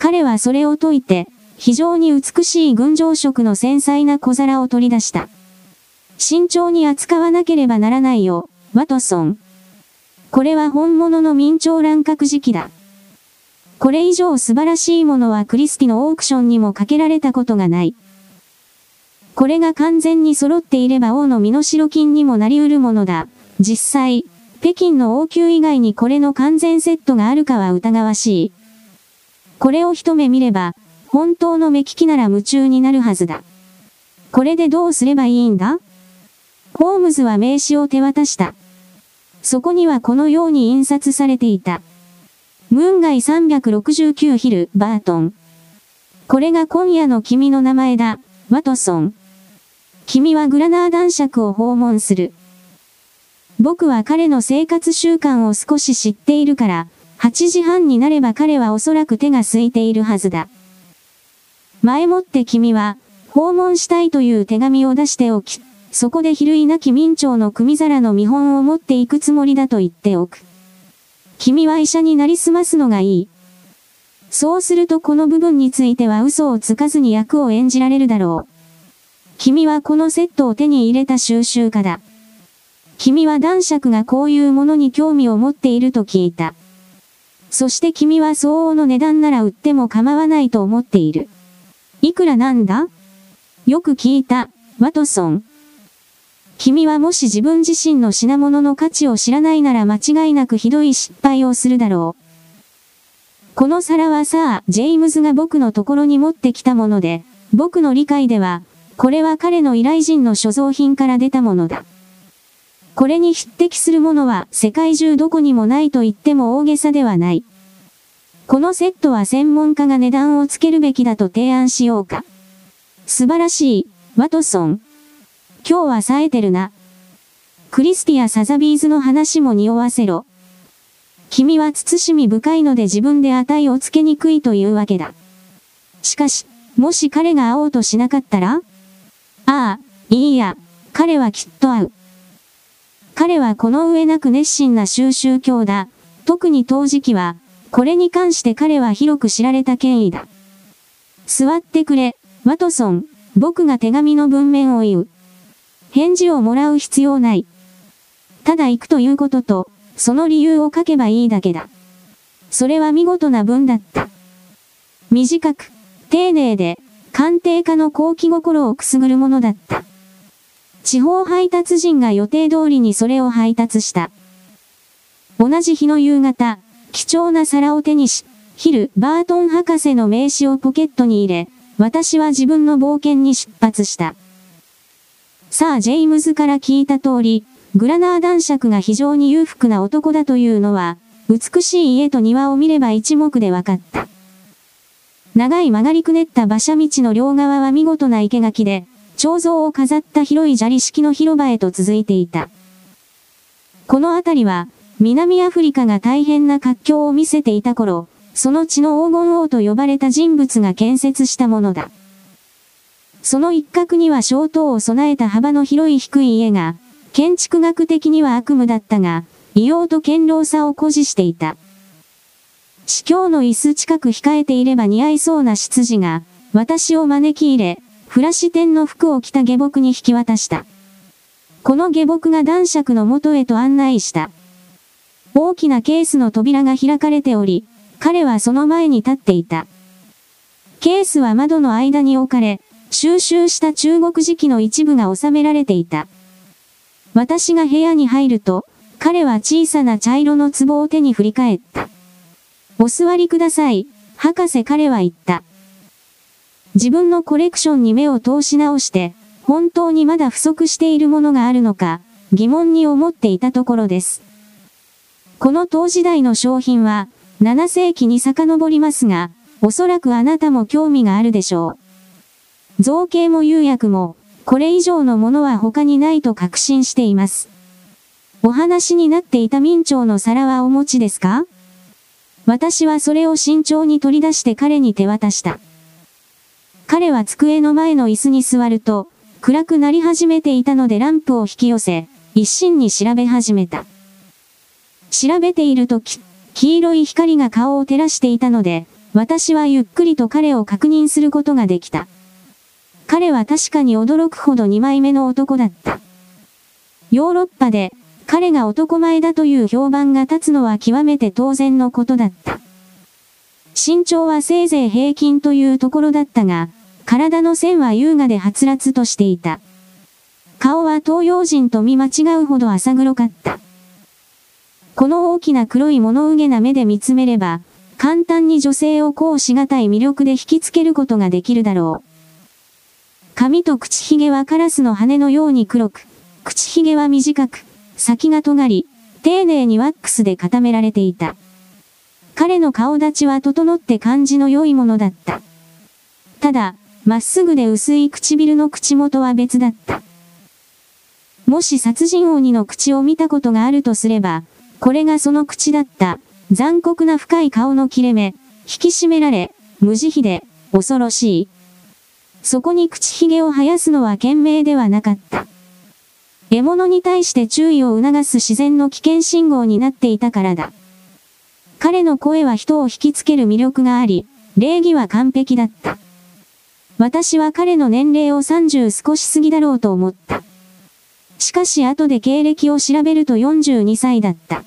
[0.00, 5.28] 彼はそれを解いて、非常に美しい群青色の繊細な小皿を取り出した。
[6.18, 9.38] 慎重に扱わなければならないよ、ワトソン。
[10.32, 12.70] これは本物の明朝乱獲時期だ。
[13.80, 17.94] これ以上素晴らしいものはクリスティのオークションにもかけられたことがない。
[19.34, 23.26] これが完全に揃っていれば王の身代金にもなり得るものだ。
[23.58, 24.26] 実際、
[24.60, 28.52] 北京の王宮以外にこれの完全セットがあるかは疑わしい。
[29.58, 30.74] これを一目見れば、
[31.08, 33.42] 本当の目利きなら夢中になるはずだ。
[34.30, 35.78] これでどうすればいいんだ？
[36.74, 38.54] ホームズは名刺を手渡した。
[39.40, 41.80] そこにはこのように印刷されていた。
[42.70, 45.34] ムーン街369ヒル、バートン。
[46.28, 49.14] これが今夜の君の名前だ、ワトソン。
[50.06, 52.32] 君はグラナー男爵を訪問する。
[53.58, 56.86] 僕は彼の生活習慣を少し知っているから、
[57.18, 60.48] 8時半になれば彼はおそらく手が空いているはずだ。
[61.82, 62.98] 前もって君は、
[63.30, 65.60] 訪問したいという手紙を出しておき、
[65.90, 70.48] そこで比類なき明朝の組皿の見本を持っていくつもりだと言っておく。
[71.40, 73.28] 君は医者になりすますのがいい。
[74.30, 78.48] そうするとこの部分については嘘をつかずに役を演じられるだろう。
[79.38, 82.00] 君はこのセットを手に入れた収集家だ。
[82.98, 86.54] 君は男爵がこういうものに興味を持っていると聞いた。
[87.50, 91.30] そして君は相応の値段なら売っても構わないと思っている。
[92.02, 92.88] いくらなんだ？
[93.66, 95.44] よく聞いた、ワトソン。
[96.60, 103.54] 君はもし自分自身の品物の価値を知らないなら間違いなくひどい失敗をするだろう。
[103.54, 108.62] この皿はサー・ジェイムズが僕のところに持ってきたもので、僕の理解では、
[108.98, 111.82] これは彼の依頼人の所蔵品から出たものだ。
[112.94, 117.42] これに匹敵するものは世界中どこにもないと言っても大げさではない。
[118.46, 122.22] このセットは専門家が値段をつけるべきだと提案しようか。
[123.06, 123.86] 素晴らしい、
[124.18, 124.82] ワトソン。
[125.68, 126.72] 今日は冴えてるな。
[127.70, 130.26] クリスティア・サザビーズの話も匂わせろ。
[131.28, 135.12] 君は慎み深いので自分で値をつけにくいというわけだ。
[136.02, 136.46] しかし、
[136.76, 138.56] もし彼が会おうとしなかったら？
[138.56, 138.62] あ
[139.46, 140.56] あ、いいや、
[140.92, 141.92] 彼はきっと合う。
[143.14, 145.88] 彼はこの上なく熱心な収集教だ。
[146.24, 147.36] 特に当時期は、
[147.70, 150.26] これに関して彼は広く知られた権威だ。
[151.26, 153.04] 座ってくれ、ワトソン、
[153.36, 155.08] 僕が手紙の文面を言う。
[155.90, 157.46] 返事をもらう必要ない。
[158.44, 161.68] ただ行くということと、その理由を書けばいいだけだ。
[162.50, 164.08] それは見事な文だった。
[165.10, 165.70] 短く、
[166.08, 166.78] 丁寧で、
[167.12, 169.84] 鑑定家の好奇心をくすぐるものだった。
[170.84, 174.10] 地方配達人が予定通りにそれを配達した。
[175.38, 176.58] 同じ日の夕方、
[176.92, 178.24] 貴重な皿を手にし、
[178.56, 184.14] ヒル・バートン博士の名刺をポケットに入れ、私は自分の冒険に出発した。
[185.50, 187.44] サー・ジェイムズから聞いた通り、
[187.74, 190.96] グラナー男爵が非常に裕福な男だというのは、
[191.28, 194.06] 美しい家と庭を見れば一目で分かった。
[195.34, 198.86] 長い曲がりくねった馬車道の両側は見事な生垣で、
[199.16, 202.48] 彫像を飾った広い砂利式の広場へと続いていた。
[203.88, 204.68] この辺りは、
[205.00, 211.90] 南アフリカが大変な活況を見せていた頃、その地の黄金王と呼ばれた人物が建設したものだ。
[213.22, 216.76] その一角には小塔を備えた幅の広い低い家が、
[217.12, 221.56] 建築学的には悪夢だったが、異様と堅牢さを誇示していた。
[222.86, 230.64] 司教の椅子近く控えていれば似合いそうな執事が、私を招き入れ、フラシ天の服を着た下僕に引き渡した。
[231.62, 234.30] この下僕が男爵の元へと案内した。
[235.34, 237.64] 大きなケースの扉が開かれており、
[238.00, 239.66] 彼はその前に立っていた。
[240.80, 242.60] ケースは窓の間に置かれ、
[242.90, 246.06] 収集した中国磁器の一部が収められていた。
[247.14, 248.66] 私が部屋に入ると、
[248.98, 251.88] 彼は小さな茶色の壺を手に振り返った。
[252.78, 253.86] お座りください、
[254.16, 255.42] 博士彼は言った。
[256.74, 262.00] 自分のコレクションに目を通し直して、本当にまだ不足しているものがあるのか、
[262.32, 264.22] 疑問に思っていたところです。
[265.38, 267.08] この当時代の商品は、
[267.40, 269.30] 7世紀に遡りますが、
[269.62, 271.79] おそらくあなたも興味があるでしょう。
[272.80, 274.16] 造形も釉薬も、
[274.46, 277.50] これ以上のものは他にないと確信しています。
[278.42, 281.44] お話になっていた明朝の皿はお持ちですか？
[282.46, 285.58] 私はそれを慎重に取り出して彼に手渡した。
[286.86, 289.08] 彼は机の前の椅子に座ると、
[289.42, 293.84] 暗くなり始めていたのでランプを引き寄せ、一心に調べ始めた。
[295.10, 296.18] 調べているとき、
[296.54, 302.08] 黄色い光が顔を照らしていたので、私はゆっくりと彼を確認することができた。
[303.10, 305.98] 彼は確かに驚くほど二枚目の男だった。
[307.10, 307.92] ヨーロッパで、
[308.28, 312.60] 彼が男前だという評判が立つのは極めて当然のことだった。
[313.74, 316.68] 身長はせいぜい平均というところだったが、
[317.04, 319.58] 体の線は優雅ではつらつとしていた。
[320.60, 323.58] 顔は東洋人と見間違うほど浅黒かった。
[324.94, 327.60] この大きな黒い物憂げな目で見つめれば、
[327.98, 332.09] 簡単に女性をこうしがたい魅力で引きつけることができるだろう。
[333.34, 336.06] 髪と口ひげはカラスの羽のように黒く、
[336.44, 337.64] 口ひげは短く、
[337.96, 338.86] 先が尖り、
[339.22, 341.36] 丁寧にワックスで固められていた。
[342.34, 345.40] 彼の顔立ちは整って感じの良いものだった。
[346.40, 346.74] ただ、
[347.04, 350.02] まっすぐで薄い唇の口元は別だった。
[351.46, 354.44] もし殺人鬼の口を見たことがあるとすれば、
[354.78, 356.18] これがその口だった。
[356.50, 361.48] 残酷な深い顔の切れ目、引き締められ、無慈悲で、恐ろしい。
[362.42, 365.46] そこに口ひげを生やすのは賢明ではなかった。
[366.50, 370.72] 獲物に対して注意を促す自然の危険信号になっていたからだ。
[371.78, 374.26] 彼の声は人を引きつける魅力があり、
[374.58, 375.96] 礼儀は完璧だった。
[376.98, 380.42] 私は彼の年齢を30少し過ぎだろうと思った。
[381.38, 384.64] しかし後で経歴を調べると42歳だった。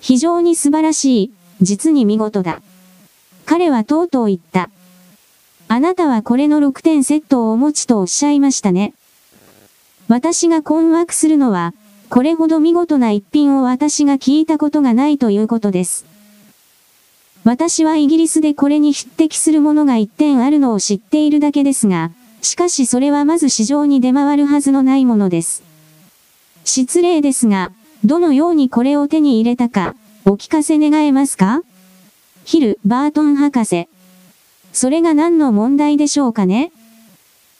[0.00, 1.30] 非常に素晴らしい、
[1.60, 2.60] 実に見事だ。
[3.44, 4.70] 彼はとうとう言った。
[5.68, 8.94] あなたはこれの6点セットをお持ちとおっしゃいましたね。
[10.08, 11.74] 私が困惑するのは、
[12.08, 16.06] これほど見事な一品を私が聞いたことがないということです。
[17.42, 22.12] 私はイギリスでこれに匹敵するものが一点あるのを知っているだけですが、
[22.42, 25.64] しかしそれはまず市場に出回るはずのないものです。
[26.64, 27.72] 失礼ですが、
[28.04, 31.62] どのようにこれを手に入れたか、お聞かせ願えますか？
[32.44, 33.88] ヒル・バートン博士。
[34.76, 36.70] それが何の問題でしょうかね？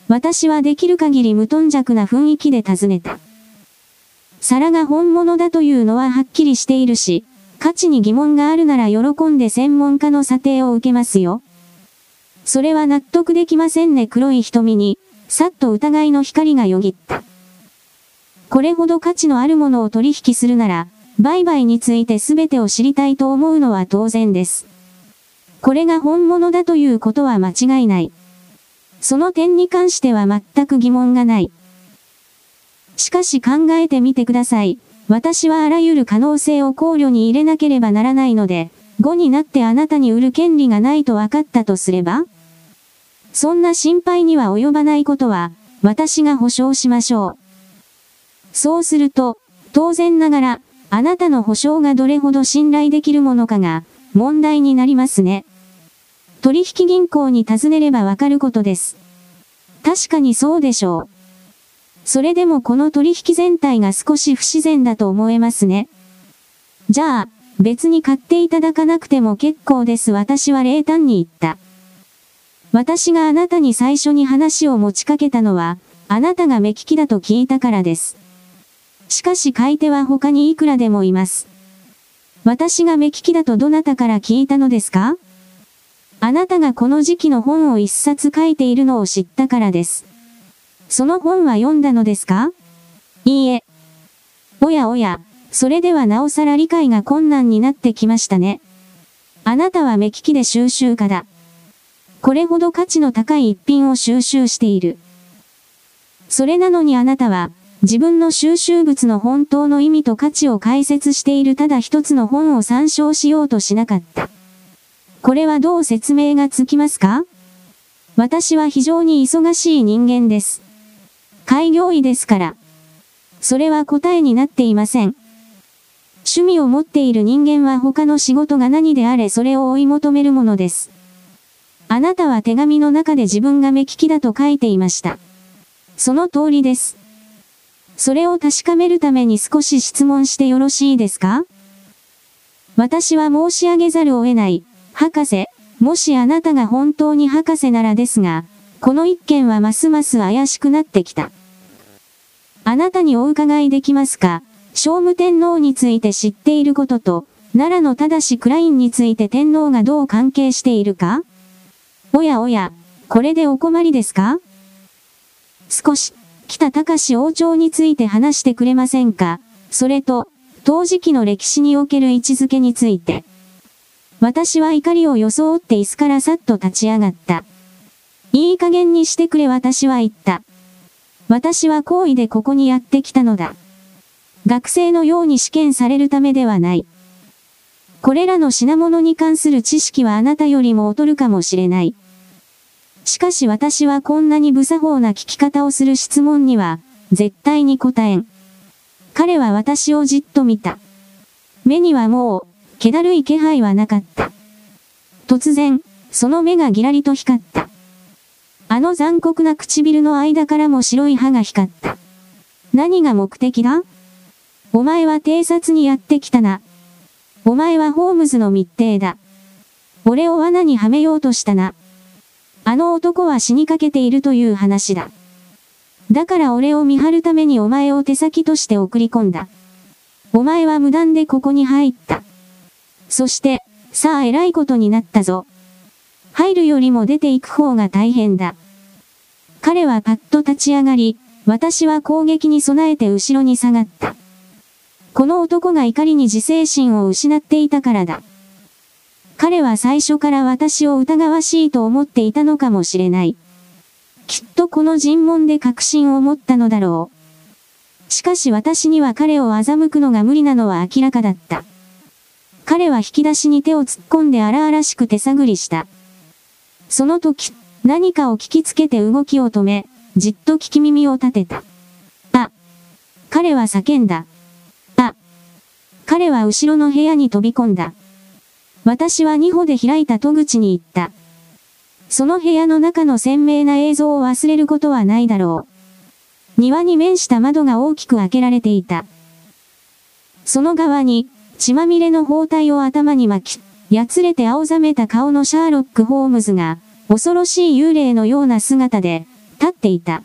[0.06, 3.18] 私はできる限り無頓着な雰囲気で尋ねた。
[4.42, 7.24] 皿が本物だというのははっきりしているし、
[7.58, 8.98] 価値に疑問があるなら喜
[9.28, 11.40] んで専門家の査定を受けますよ。
[12.44, 17.22] それは納得できませんね黒い瞳に、さっと疑いの光がよぎった。
[18.50, 20.88] これほど価値のあるものを取引するなら、
[21.18, 24.75] 売買について全てを知りたいと思うのは当然です。
[25.60, 28.12] これが本物だということは間違いない。
[29.00, 31.50] その点に関しては全く疑問がない。
[32.96, 34.78] しかし考えてみてください。
[35.08, 42.24] 私はあらゆる可能性を考慮に入れなければならないので、5になってあなたに売る権利がないと分かったとすれば
[43.32, 45.52] そんな心配には及ばないことは、
[45.82, 47.38] 私が保証しましょう。
[48.52, 49.36] そうすると、
[49.74, 53.84] 当然ながら、あなたの保証がどれほど信頼できるものかが、
[54.16, 55.44] 問題になりますね。
[56.40, 58.96] 取引銀行に尋ねればわかることです。
[59.82, 61.08] 確かにそうでしょう。
[62.06, 65.88] それでもこの取引全体が少し不自然だと思えますね。
[66.88, 67.28] じゃあ、
[67.60, 71.58] 別に買っていただかなくても結構です私は冷淡に言った。
[72.72, 75.76] 私があなたに最初に話を持ちかけたのは、
[76.08, 78.16] あなたが目利きだと聞いたからです。
[79.08, 81.55] しかし買い手は他にいくらでもいます。
[82.46, 85.16] 私が目利きだとどなたから聞いたのですか？
[86.20, 90.04] あなたがこの時期の本を一冊書いているのを知ったからです。
[90.88, 92.52] その本は読んだのですか？
[93.24, 93.64] いいえ。
[94.60, 95.18] おやおや、
[95.50, 98.60] それではなおさら理解が困難になってきましたね。
[99.42, 101.26] あなたは目利きで収集家だ。
[102.22, 104.98] これほど価値の高い一品を収集している。
[106.28, 107.50] それなのにあなたは、
[107.82, 114.28] 自分の収集物の本当の意味と価値を解説しているただ一つの本を参照しようとしなかった。
[115.22, 117.24] これはどう説明がつきますか？
[118.16, 120.62] 私は非常に忙しい人間です。
[121.44, 122.56] 開業医ですから。
[123.40, 125.14] それは答えになっていません。
[126.24, 130.90] 趣味を持っている人間は他の仕事が何であれそれを追い求めるものです。
[131.88, 135.18] あなたは手紙の中で自分が目利きだと書いていました。
[135.96, 136.96] その通りです。
[137.96, 141.44] それを確かめるために少し質問してよろしいですか？
[142.76, 144.62] 私は申し上げざるを得ない。
[144.92, 145.46] 博士、
[145.80, 148.44] もしあなたが本当に博士ならですが、
[148.80, 151.30] この一件はますます怪しくなってきた。
[152.64, 154.42] あなたにお伺いできますか？
[154.74, 161.22] 聖武天皇について知っていることと、奈良の正クラインについて天皇がどう関係しているか？
[162.12, 162.72] おやおや、
[163.08, 164.38] これでお困りですか？
[165.70, 166.12] 少し。
[166.46, 169.40] 北隆王朝について話してくれませんか？
[169.70, 170.28] それと、
[170.64, 173.24] 当時期の歴史における位置づけについて。
[174.20, 177.44] 私は怒りを装って椅子からさっと立ち上がった。
[178.32, 180.42] いい加減にしてくれ私は言った。
[181.28, 183.54] 私は好意でここにやってきたのだ。
[184.46, 186.86] 学生のように試験されるためではない。
[188.02, 191.94] これらの品物に関する知識はあなたよりも劣るかもしれない。
[193.06, 196.80] しかし私はこんなに無作法な聞き方をする質問には、
[197.12, 198.26] 絶対に答えん。
[199.14, 200.76] 彼は私をじっと見た。
[201.64, 202.46] 目にはもう、
[202.80, 204.32] 気だるい気配はなかった。
[205.28, 205.80] 突然、
[206.10, 207.68] その目がギラリと光った。
[208.68, 211.96] あの残酷な唇の間からも白い歯が光った。
[212.74, 213.82] 何が目的だ？
[214.72, 216.60] お前は偵察にやってきたな。
[217.44, 219.16] お前はホームズの密偵だ。
[220.04, 221.72] 俺を罠にはめようとしたな。
[222.68, 225.08] あの男は死にかけているという話だ。
[226.10, 229.46] だから俺を見張るためにお前を手先として送り込んだ。
[230.32, 232.24] お前は無断でここに入った。
[233.08, 233.62] そして、
[233.92, 235.46] さあ偉いことになったぞ。
[236.32, 238.56] 入るよりも出ていく方が大変だ。
[239.60, 241.16] 彼はパッと立ち上がり、
[241.46, 244.16] 私は攻撃に備えて後ろに下がった。
[245.14, 248.22] この男が怒りに自制心を失っていたからだ。
[249.36, 253.36] 彼は最初から私を疑わしいと思っていたのかもしれない。
[254.26, 257.10] きっとこの尋問で確信を持ったのだろ
[258.08, 258.12] う。
[258.12, 261.64] しかし私には彼を欺くのが無理なのは明らかだった。
[262.64, 265.86] 彼は引き出しに手を突っ込んで荒々しく手探りした。
[266.88, 267.52] その時、
[267.84, 269.86] 何かを聞きつけて動きを止め、
[270.16, 271.62] じっと聞き耳を立てた。
[272.32, 272.50] あ。
[273.30, 274.24] 彼は叫んだ。
[274.96, 275.14] あ。
[276.06, 277.92] 彼は後ろの部屋に飛び込んだ。
[278.86, 281.10] 私は二歩で開いた戸口に行った。
[282.08, 285.66] その部屋の中の鮮明な映像を忘れることはないだろ
[286.56, 286.60] う。
[286.60, 289.04] 庭に面した窓が大きく開けられていた。
[290.44, 293.60] その側に、血まみれの包帯を頭に巻き、
[293.92, 299.26] やつれて青ざめた顔のシャーロック・ホームズが、恐ろしい幽霊のような姿で、
[299.58, 300.22] 立っていた。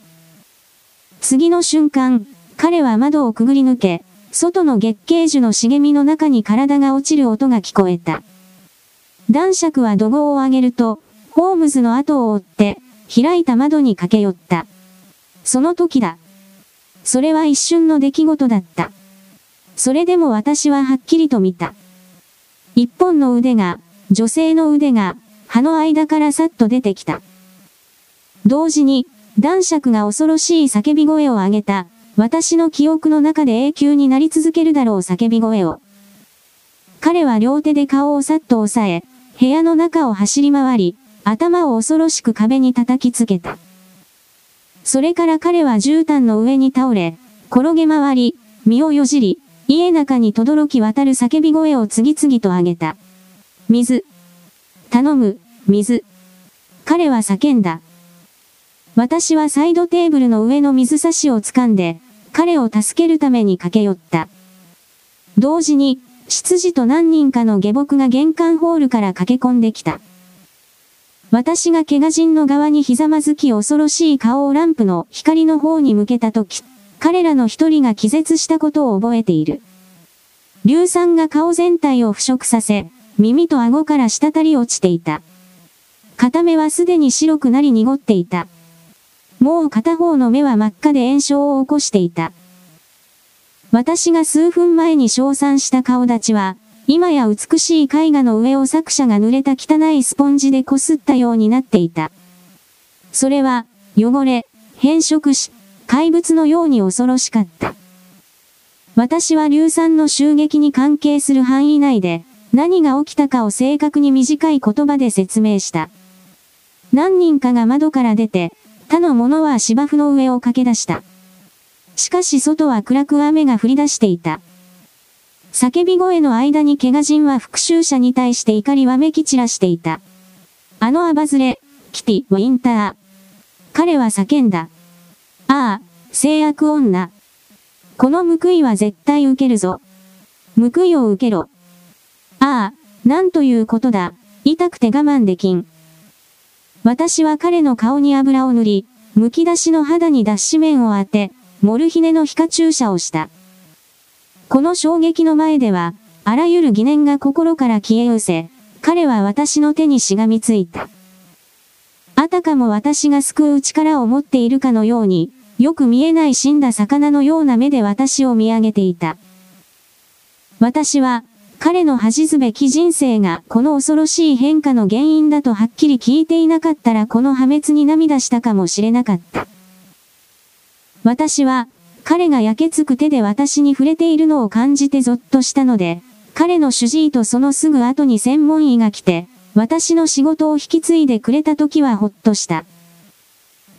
[1.19, 2.27] 次の瞬間、
[2.57, 8.21] 彼は窓をくぐり抜け、外の月桂樹の茂みの中に体が落ちる音が聞こえた。
[9.29, 10.99] 男爵は怒号を上げると、
[11.31, 12.77] ホームズの後を追って、
[13.13, 14.65] 開いた窓に駆け寄った。
[15.43, 16.17] その時だ。
[17.03, 18.91] それは一瞬の出来事だった。
[19.75, 21.73] それでも私ははっきりと見た。
[22.75, 23.79] 一本の腕が、
[24.11, 25.15] 女性の腕が、
[25.47, 27.21] 葉の間からさっと出てきた。
[28.45, 29.07] 同時に、
[29.39, 31.87] 男爵が恐ろしい叫び声を上げた、
[32.17, 35.79] 私の記憶の中で永久になり続けるだろう叫び声を。
[36.99, 39.03] 彼は両手で顔をさっと押さえ、
[39.41, 43.57] 部屋の中を走り回り、頭を恐ろしく壁に叩きつけた。
[44.83, 47.17] それから彼は絨毯の上に倒れ、
[47.49, 48.35] 転げ回り、
[48.67, 52.97] 身をよじり、家中に轟き渡る叫び声を次々と上げた。
[53.67, 54.05] 水。
[54.91, 56.03] 頼む、水。
[56.85, 57.81] 彼は叫んだ。
[58.95, 61.99] 私はサイドテーブルの上の水差しを掴んで、
[62.31, 64.27] 彼を助けるために駆け寄った。
[65.39, 65.99] 同時に、
[66.31, 69.99] 執事と何人かの下僕が玄関ホールから駆け込んできた。
[71.29, 76.63] 私が怪我人の側にひざまずき恐ろしい顔をランプの光の方に向けたとき、
[76.99, 79.61] 彼らの一人が気絶したことを覚えている。
[80.65, 85.21] 硫酸が顔全体を腐食させ、耳と顎から滴り落ちていた。
[86.15, 88.47] 片目はすでに白くなり濁っていた。
[89.41, 92.31] もう片方の目は真っ赤で炎症を起こしていた。
[93.71, 96.57] 私が数分前に称賛した顔立ちは、
[96.87, 102.11] 今や美しい絵画の上を作者が濡れた汚いスポンジでこすったようになっていた。
[103.13, 103.65] それは、
[103.97, 104.45] 汚れ、
[104.77, 105.51] 変色し、
[105.87, 107.73] 怪物のように恐ろしかった。
[108.95, 115.89] 私は硫酸の襲撃に関係する範囲内で、何が起きたかを正確に短い言葉で説明した。
[116.91, 118.51] 何人かが窓から出て、
[118.89, 121.03] 他の者は芝生の上を駆け出した。
[122.01, 124.41] しかし外は暗く雨が降り出していた。
[125.53, 130.01] 叫び声の間に怪我人は復讐者に対して怒りわめき散らしていた。
[130.79, 131.59] あのアバズレ、
[131.91, 132.95] キティ、ウィンター。
[133.71, 134.67] 彼は叫んだ。
[135.47, 137.11] ああ、制約女。
[137.97, 139.79] この報いは絶対受けるぞ。
[140.57, 141.49] 報いを受けろ。
[142.39, 144.13] ああ、なんということだ。
[144.43, 145.67] 痛くて我慢できん。
[146.83, 151.31] 私は彼の顔に油を塗り、剥き出しの肌に脱脂面を当て、
[151.61, 153.29] モルヒネの皮下注射をした。
[154.49, 155.93] この衝撃の前では、
[156.23, 158.49] あらゆる疑念が心から消え失せ、
[158.81, 160.89] 彼は私の手にしがみついた。
[162.15, 169.17] あたかも私が救う力を持っているかのように、よく見えない死んだ魚のような目で私を見上げていた。
[170.59, 171.23] 私は、
[171.59, 179.45] 彼の恥ずべき人生がこの恐ろしい変化の原因だとはっきり聞いていなかったらこの破滅に涙したかもしれなかった。
[181.03, 181.67] 私は、
[182.03, 186.01] 彼が焼けつく手で私に触れているのを感じてゾッとしたので、
[186.33, 192.65] 彼の主治医とそのすぐ後に専門医が来て、私の仕事を引き継いでくれた時はほっとした。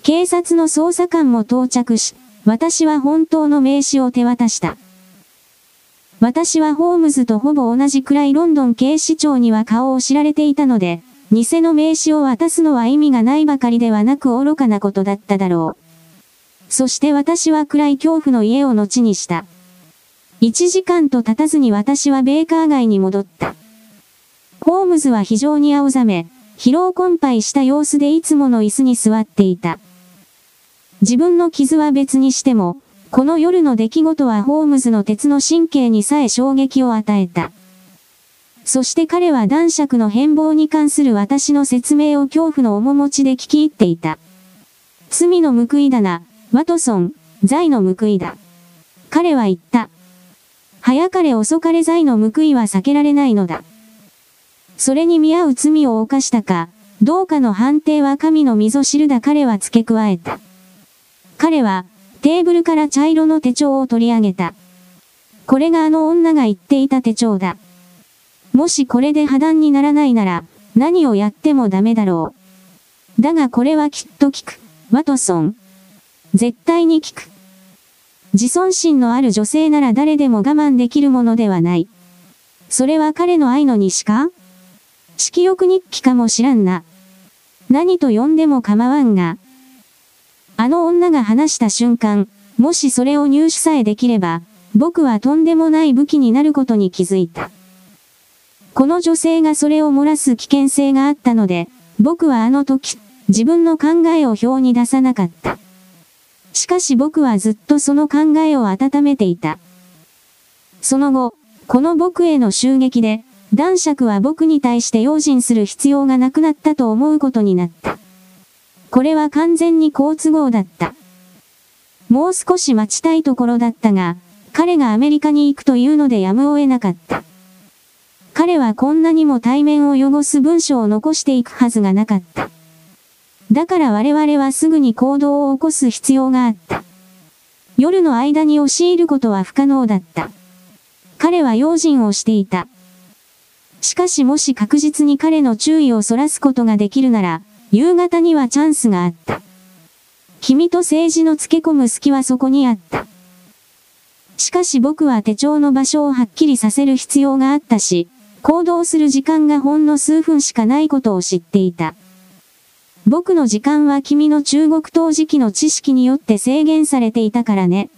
[0.03, 4.77] 警察の捜査官も到着し、私は本当の名刺を手渡した。
[6.21, 15.82] 私はホームズとほぼ同じくらいロンドン警視庁には顔を知られていたので、偽の名刺を渡すのは意味がないばかりではなく愚かなことだっただろう。
[16.73, 19.45] そして私は暗い恐怖の家を後にした。
[20.41, 23.55] 一時間と経たずに私はベーカー街に戻った。
[24.63, 26.27] ホームズは非常に青ざめ、
[26.57, 29.81] 疲労困憊した様子でいつもの椅子に座っていた。
[31.03, 32.79] 自分の傷は別にしても、
[33.11, 37.53] この夜の出来事はホームズの鉄の神経にさえ衝撃を与えた。
[38.65, 44.17] そして彼は男爵の変貌に関する私の説明を恐怖の面持ちで聞き入っていた。
[45.11, 46.23] 罪の報いだな、
[46.53, 47.13] ワトソン、
[47.43, 48.37] 罪の報いだ。
[49.09, 49.89] 彼は言った。
[50.83, 53.65] 早かれ遅かれ罪の報いは避けられないのだ。
[54.77, 56.69] それに見合う罪を犯したか、
[57.01, 60.41] どうかの判定は神の溝知るだ彼は付け加えた。
[61.39, 61.87] 彼は、
[62.21, 64.53] テーブルから茶色の手帳を取り上げた。
[65.47, 67.57] これがあの女が言っていた手帳だ。
[68.53, 70.45] もしこれで破談にならないなら、
[70.77, 72.35] 何をやってもダメだろ
[73.19, 73.23] う。
[73.23, 74.61] だがこれはきっと効く。
[74.91, 75.57] ワトソン。
[76.35, 77.29] 絶対に効く。
[78.33, 81.89] 自尊心のある女性なら誰でも我慢できるものではない。
[82.71, 84.31] それは彼の愛の西か？
[85.19, 86.85] 色欲日記かもしらんな。
[87.69, 89.37] 何と呼んでも構わんが。
[90.57, 94.41] あの女が話した瞬間、もしそれを入手さえできれば、
[94.75, 97.51] 僕はとんでもない武器になることに気づいた。
[98.73, 101.69] この女性がそれを漏らす危険性があったので、
[102.01, 102.99] 僕はあの時、
[103.29, 105.59] 自分の考えを表に出さなかった。
[106.53, 109.59] しかし僕はずっとその考えを温めていた。
[110.81, 111.35] その後、
[111.67, 113.25] この僕への襲撃で、
[113.55, 117.99] 男爵は僕に対して用心する必要がなくなったと思うことになった。
[118.91, 120.95] これは完全に好都合だった。
[122.09, 124.17] もう少し待ちたいところだったが、
[124.53, 127.23] 彼がアメリカに行くというのでやむを得なかった。
[128.35, 132.51] 彼はこんなにも対面を汚す文章を残していくはずがなかった。
[133.53, 136.83] だから我々はすぐに行動を起こす必要があった。
[137.77, 140.31] 夜の間に押し入ることは不可能だった。
[141.19, 142.67] 彼は用心をしていた。
[143.83, 149.43] しかしもし確実に彼の注意をそらすことができるなら、夕方にはチャンスがあった。
[150.41, 153.07] 君と政治の付け込む隙はそこにあった。
[154.39, 158.09] しかし僕は手帳の場所をはっきりさせる必要があったし、
[158.41, 161.95] 行動する時間がほんの数分しかないことを知っていた。
[163.07, 167.91] 僕の時間は君の中国陶磁器の知識によって制限されていたからね。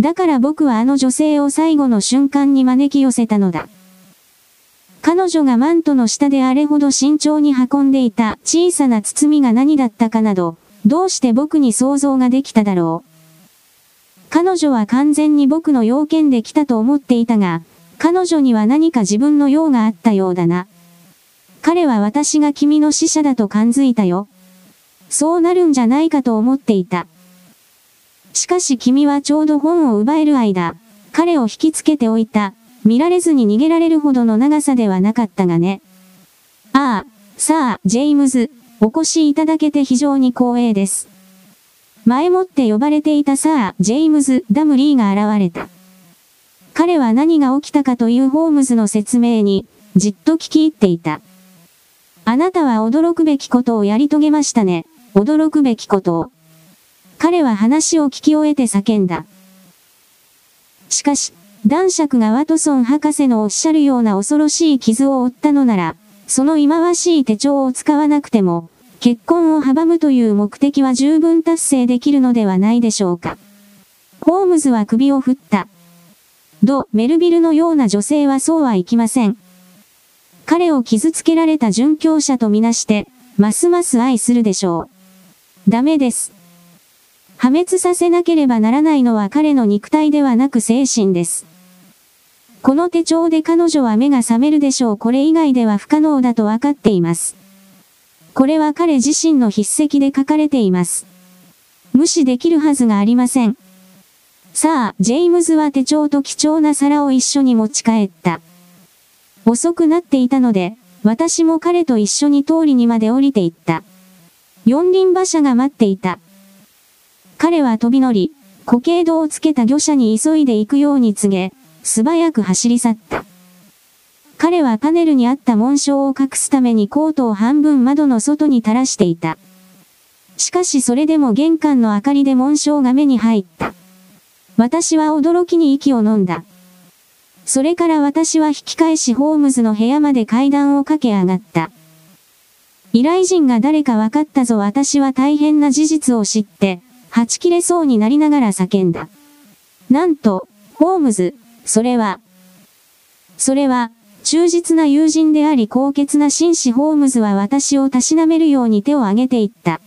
[0.00, 3.68] だから僕はあの女性を最後の瞬間に招き寄せたのだ。
[5.02, 13.10] 彼女がマントの下であれほど慎重に運んでいた小さな包みが何だったかなど、どうして僕に想像ができただろう。
[14.28, 17.62] 彼女は完全に僕の要件で来たと思っていたが、
[17.98, 20.66] 彼女には何か自分の用があったようだな。
[21.62, 24.28] 彼は私が君の使者だと感づいたよ。
[25.08, 27.06] そうなるんじゃないかと思っていた。
[28.32, 30.76] しかし君はちょうど本を奪える間、
[31.12, 32.54] 彼を引きつけておいた。
[32.84, 35.82] 見られずに逃げられるほどの長さではなかったがね。
[36.72, 37.06] ああ、
[37.36, 38.50] サー・ジェイムズ、
[38.80, 41.08] お越しいただけて非常に光栄です。
[42.06, 45.68] 前もって呼ばれていたサー・ジェイムズ・ダムリーが現れた。
[46.72, 49.66] 彼は何が起きたかというホームズの説明に、
[49.96, 51.20] じっと聞き入っていた。
[52.24, 54.84] あなたは驚くべきことをやり遂げましたね。
[55.14, 56.32] 驚くべきことを。
[57.18, 59.24] 彼は話を聞き終えて叫んだ。
[60.88, 61.32] しかし、
[61.66, 68.70] 男爵がワトソン博士のおっしゃるような恐ろしい傷を負ったのなら、その忌まわしい手帳を使わなくても、
[69.00, 73.36] 結婚を阻むという目的は十分達成できるのではないでしょうか。
[74.20, 75.68] ホームズは首を振った。
[76.62, 79.36] ド・メルビルのような女性はそうはいきません。
[80.50, 83.06] 彼を傷つけられた殉教者とみなして、
[83.38, 84.88] ますます愛するでしょ
[85.68, 85.70] う。
[85.70, 86.32] ダメです。
[87.36, 91.46] 破滅させなければならないのは彼の肉体ではなく精神です。
[92.62, 94.98] この手帳で彼女は目が覚めるでしょう。
[94.98, 97.36] これ以外では不可能だと分かっています。
[98.34, 101.06] これは彼自身の筆跡で書かれています。
[101.92, 103.56] 無視できるはずがありません。
[104.52, 108.40] サー・ジェイムズは手帳と貴重な皿を一緒に持ち帰った。
[109.46, 113.82] 遅くなっていたので、私も彼と一緒に通りにまで降りて行った。
[114.66, 116.18] 四輪馬車が待っていた。
[117.38, 118.32] 彼は飛び乗り、
[118.66, 121.52] 固形度をつけた魚車に急いで行くように告げ、
[121.82, 123.24] 素早く走り去った。
[124.36, 129.38] 彼はパネルにあった紋章を隠すためにコートを半分窓の外に垂らしていた。
[130.36, 133.74] しかしそれでも玄関の明かりで紋章が目に入った。
[134.56, 136.44] 私は驚きに息を飲んだ。
[137.50, 141.72] それから私は引き返しホームズの部屋まで階段を駆け上がった。
[142.92, 149.08] 依頼人が誰か分かったぞ私は大変な事実を知って、はち切れそうになりながら叫んだ。
[149.90, 152.20] なんと、ホームズ、それは、
[153.36, 153.90] それは、
[154.22, 159.80] 忠実な友人であり高潔な紳士ホームズは私をたしなめるように手を挙げていった。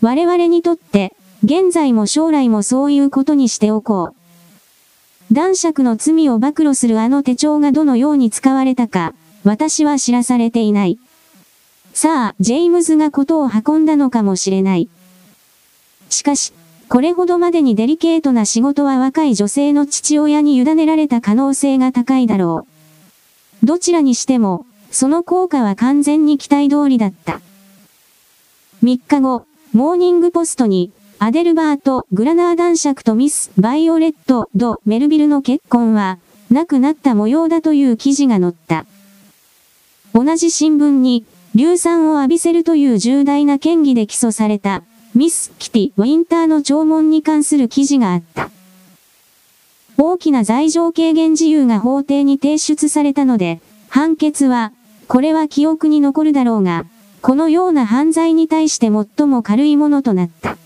[0.00, 1.14] 我々にとって、
[1.44, 4.23] 現在も将来もそういうことにしておこう。
[5.34, 10.96] 男爵の罪を暴露するあの手帳がどのように使われたか、私は知らされていない。
[11.92, 14.88] さあ、ジェイムズがことを運んだのかもしれない。
[16.08, 16.52] しかし、
[16.88, 22.68] これほどまでにデリケートな仕事は若い女性の父親に委ねられた可能性が高いだろ
[23.62, 23.66] う。
[23.66, 27.40] どちらにしても、その効果は完全に期待通りだった。
[28.84, 30.92] 3日後、モーニングポストに、
[31.24, 36.18] アデルバート・グラナー男爵とミス・バイオレット・ド・メルビルの結婚は、
[36.50, 38.84] なくなった模様だという記事が載った。
[40.12, 41.24] 同じ新聞に、
[41.54, 44.82] 硫酸を浴びせるという重大な嫌疑で起訴された、
[45.14, 48.50] ミス・キティ・ウィンターの弔問に関する記事があった。
[49.96, 54.72] 大きな罪状軽減自由が法廷に提出されたので、判決は、
[55.08, 56.84] これは記憶に残るだろうが、
[57.22, 60.58] このような犯罪に対して最も軽いものとなった。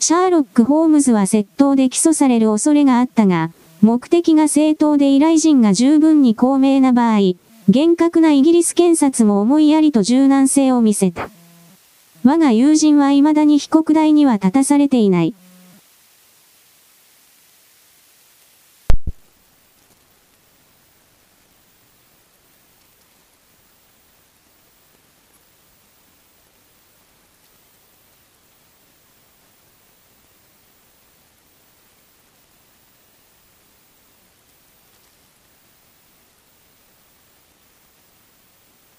[0.00, 3.50] シャーロック・ホームズは窃盗で起訴される恐れがあったが、
[3.82, 7.34] 目的が正当で依頼人が十分に公明な場合、
[7.68, 11.28] 厳格なイギリス検察も思いやりと柔軟性を見せた。
[12.24, 15.34] 我が友人は未だに被告代には立たされていない。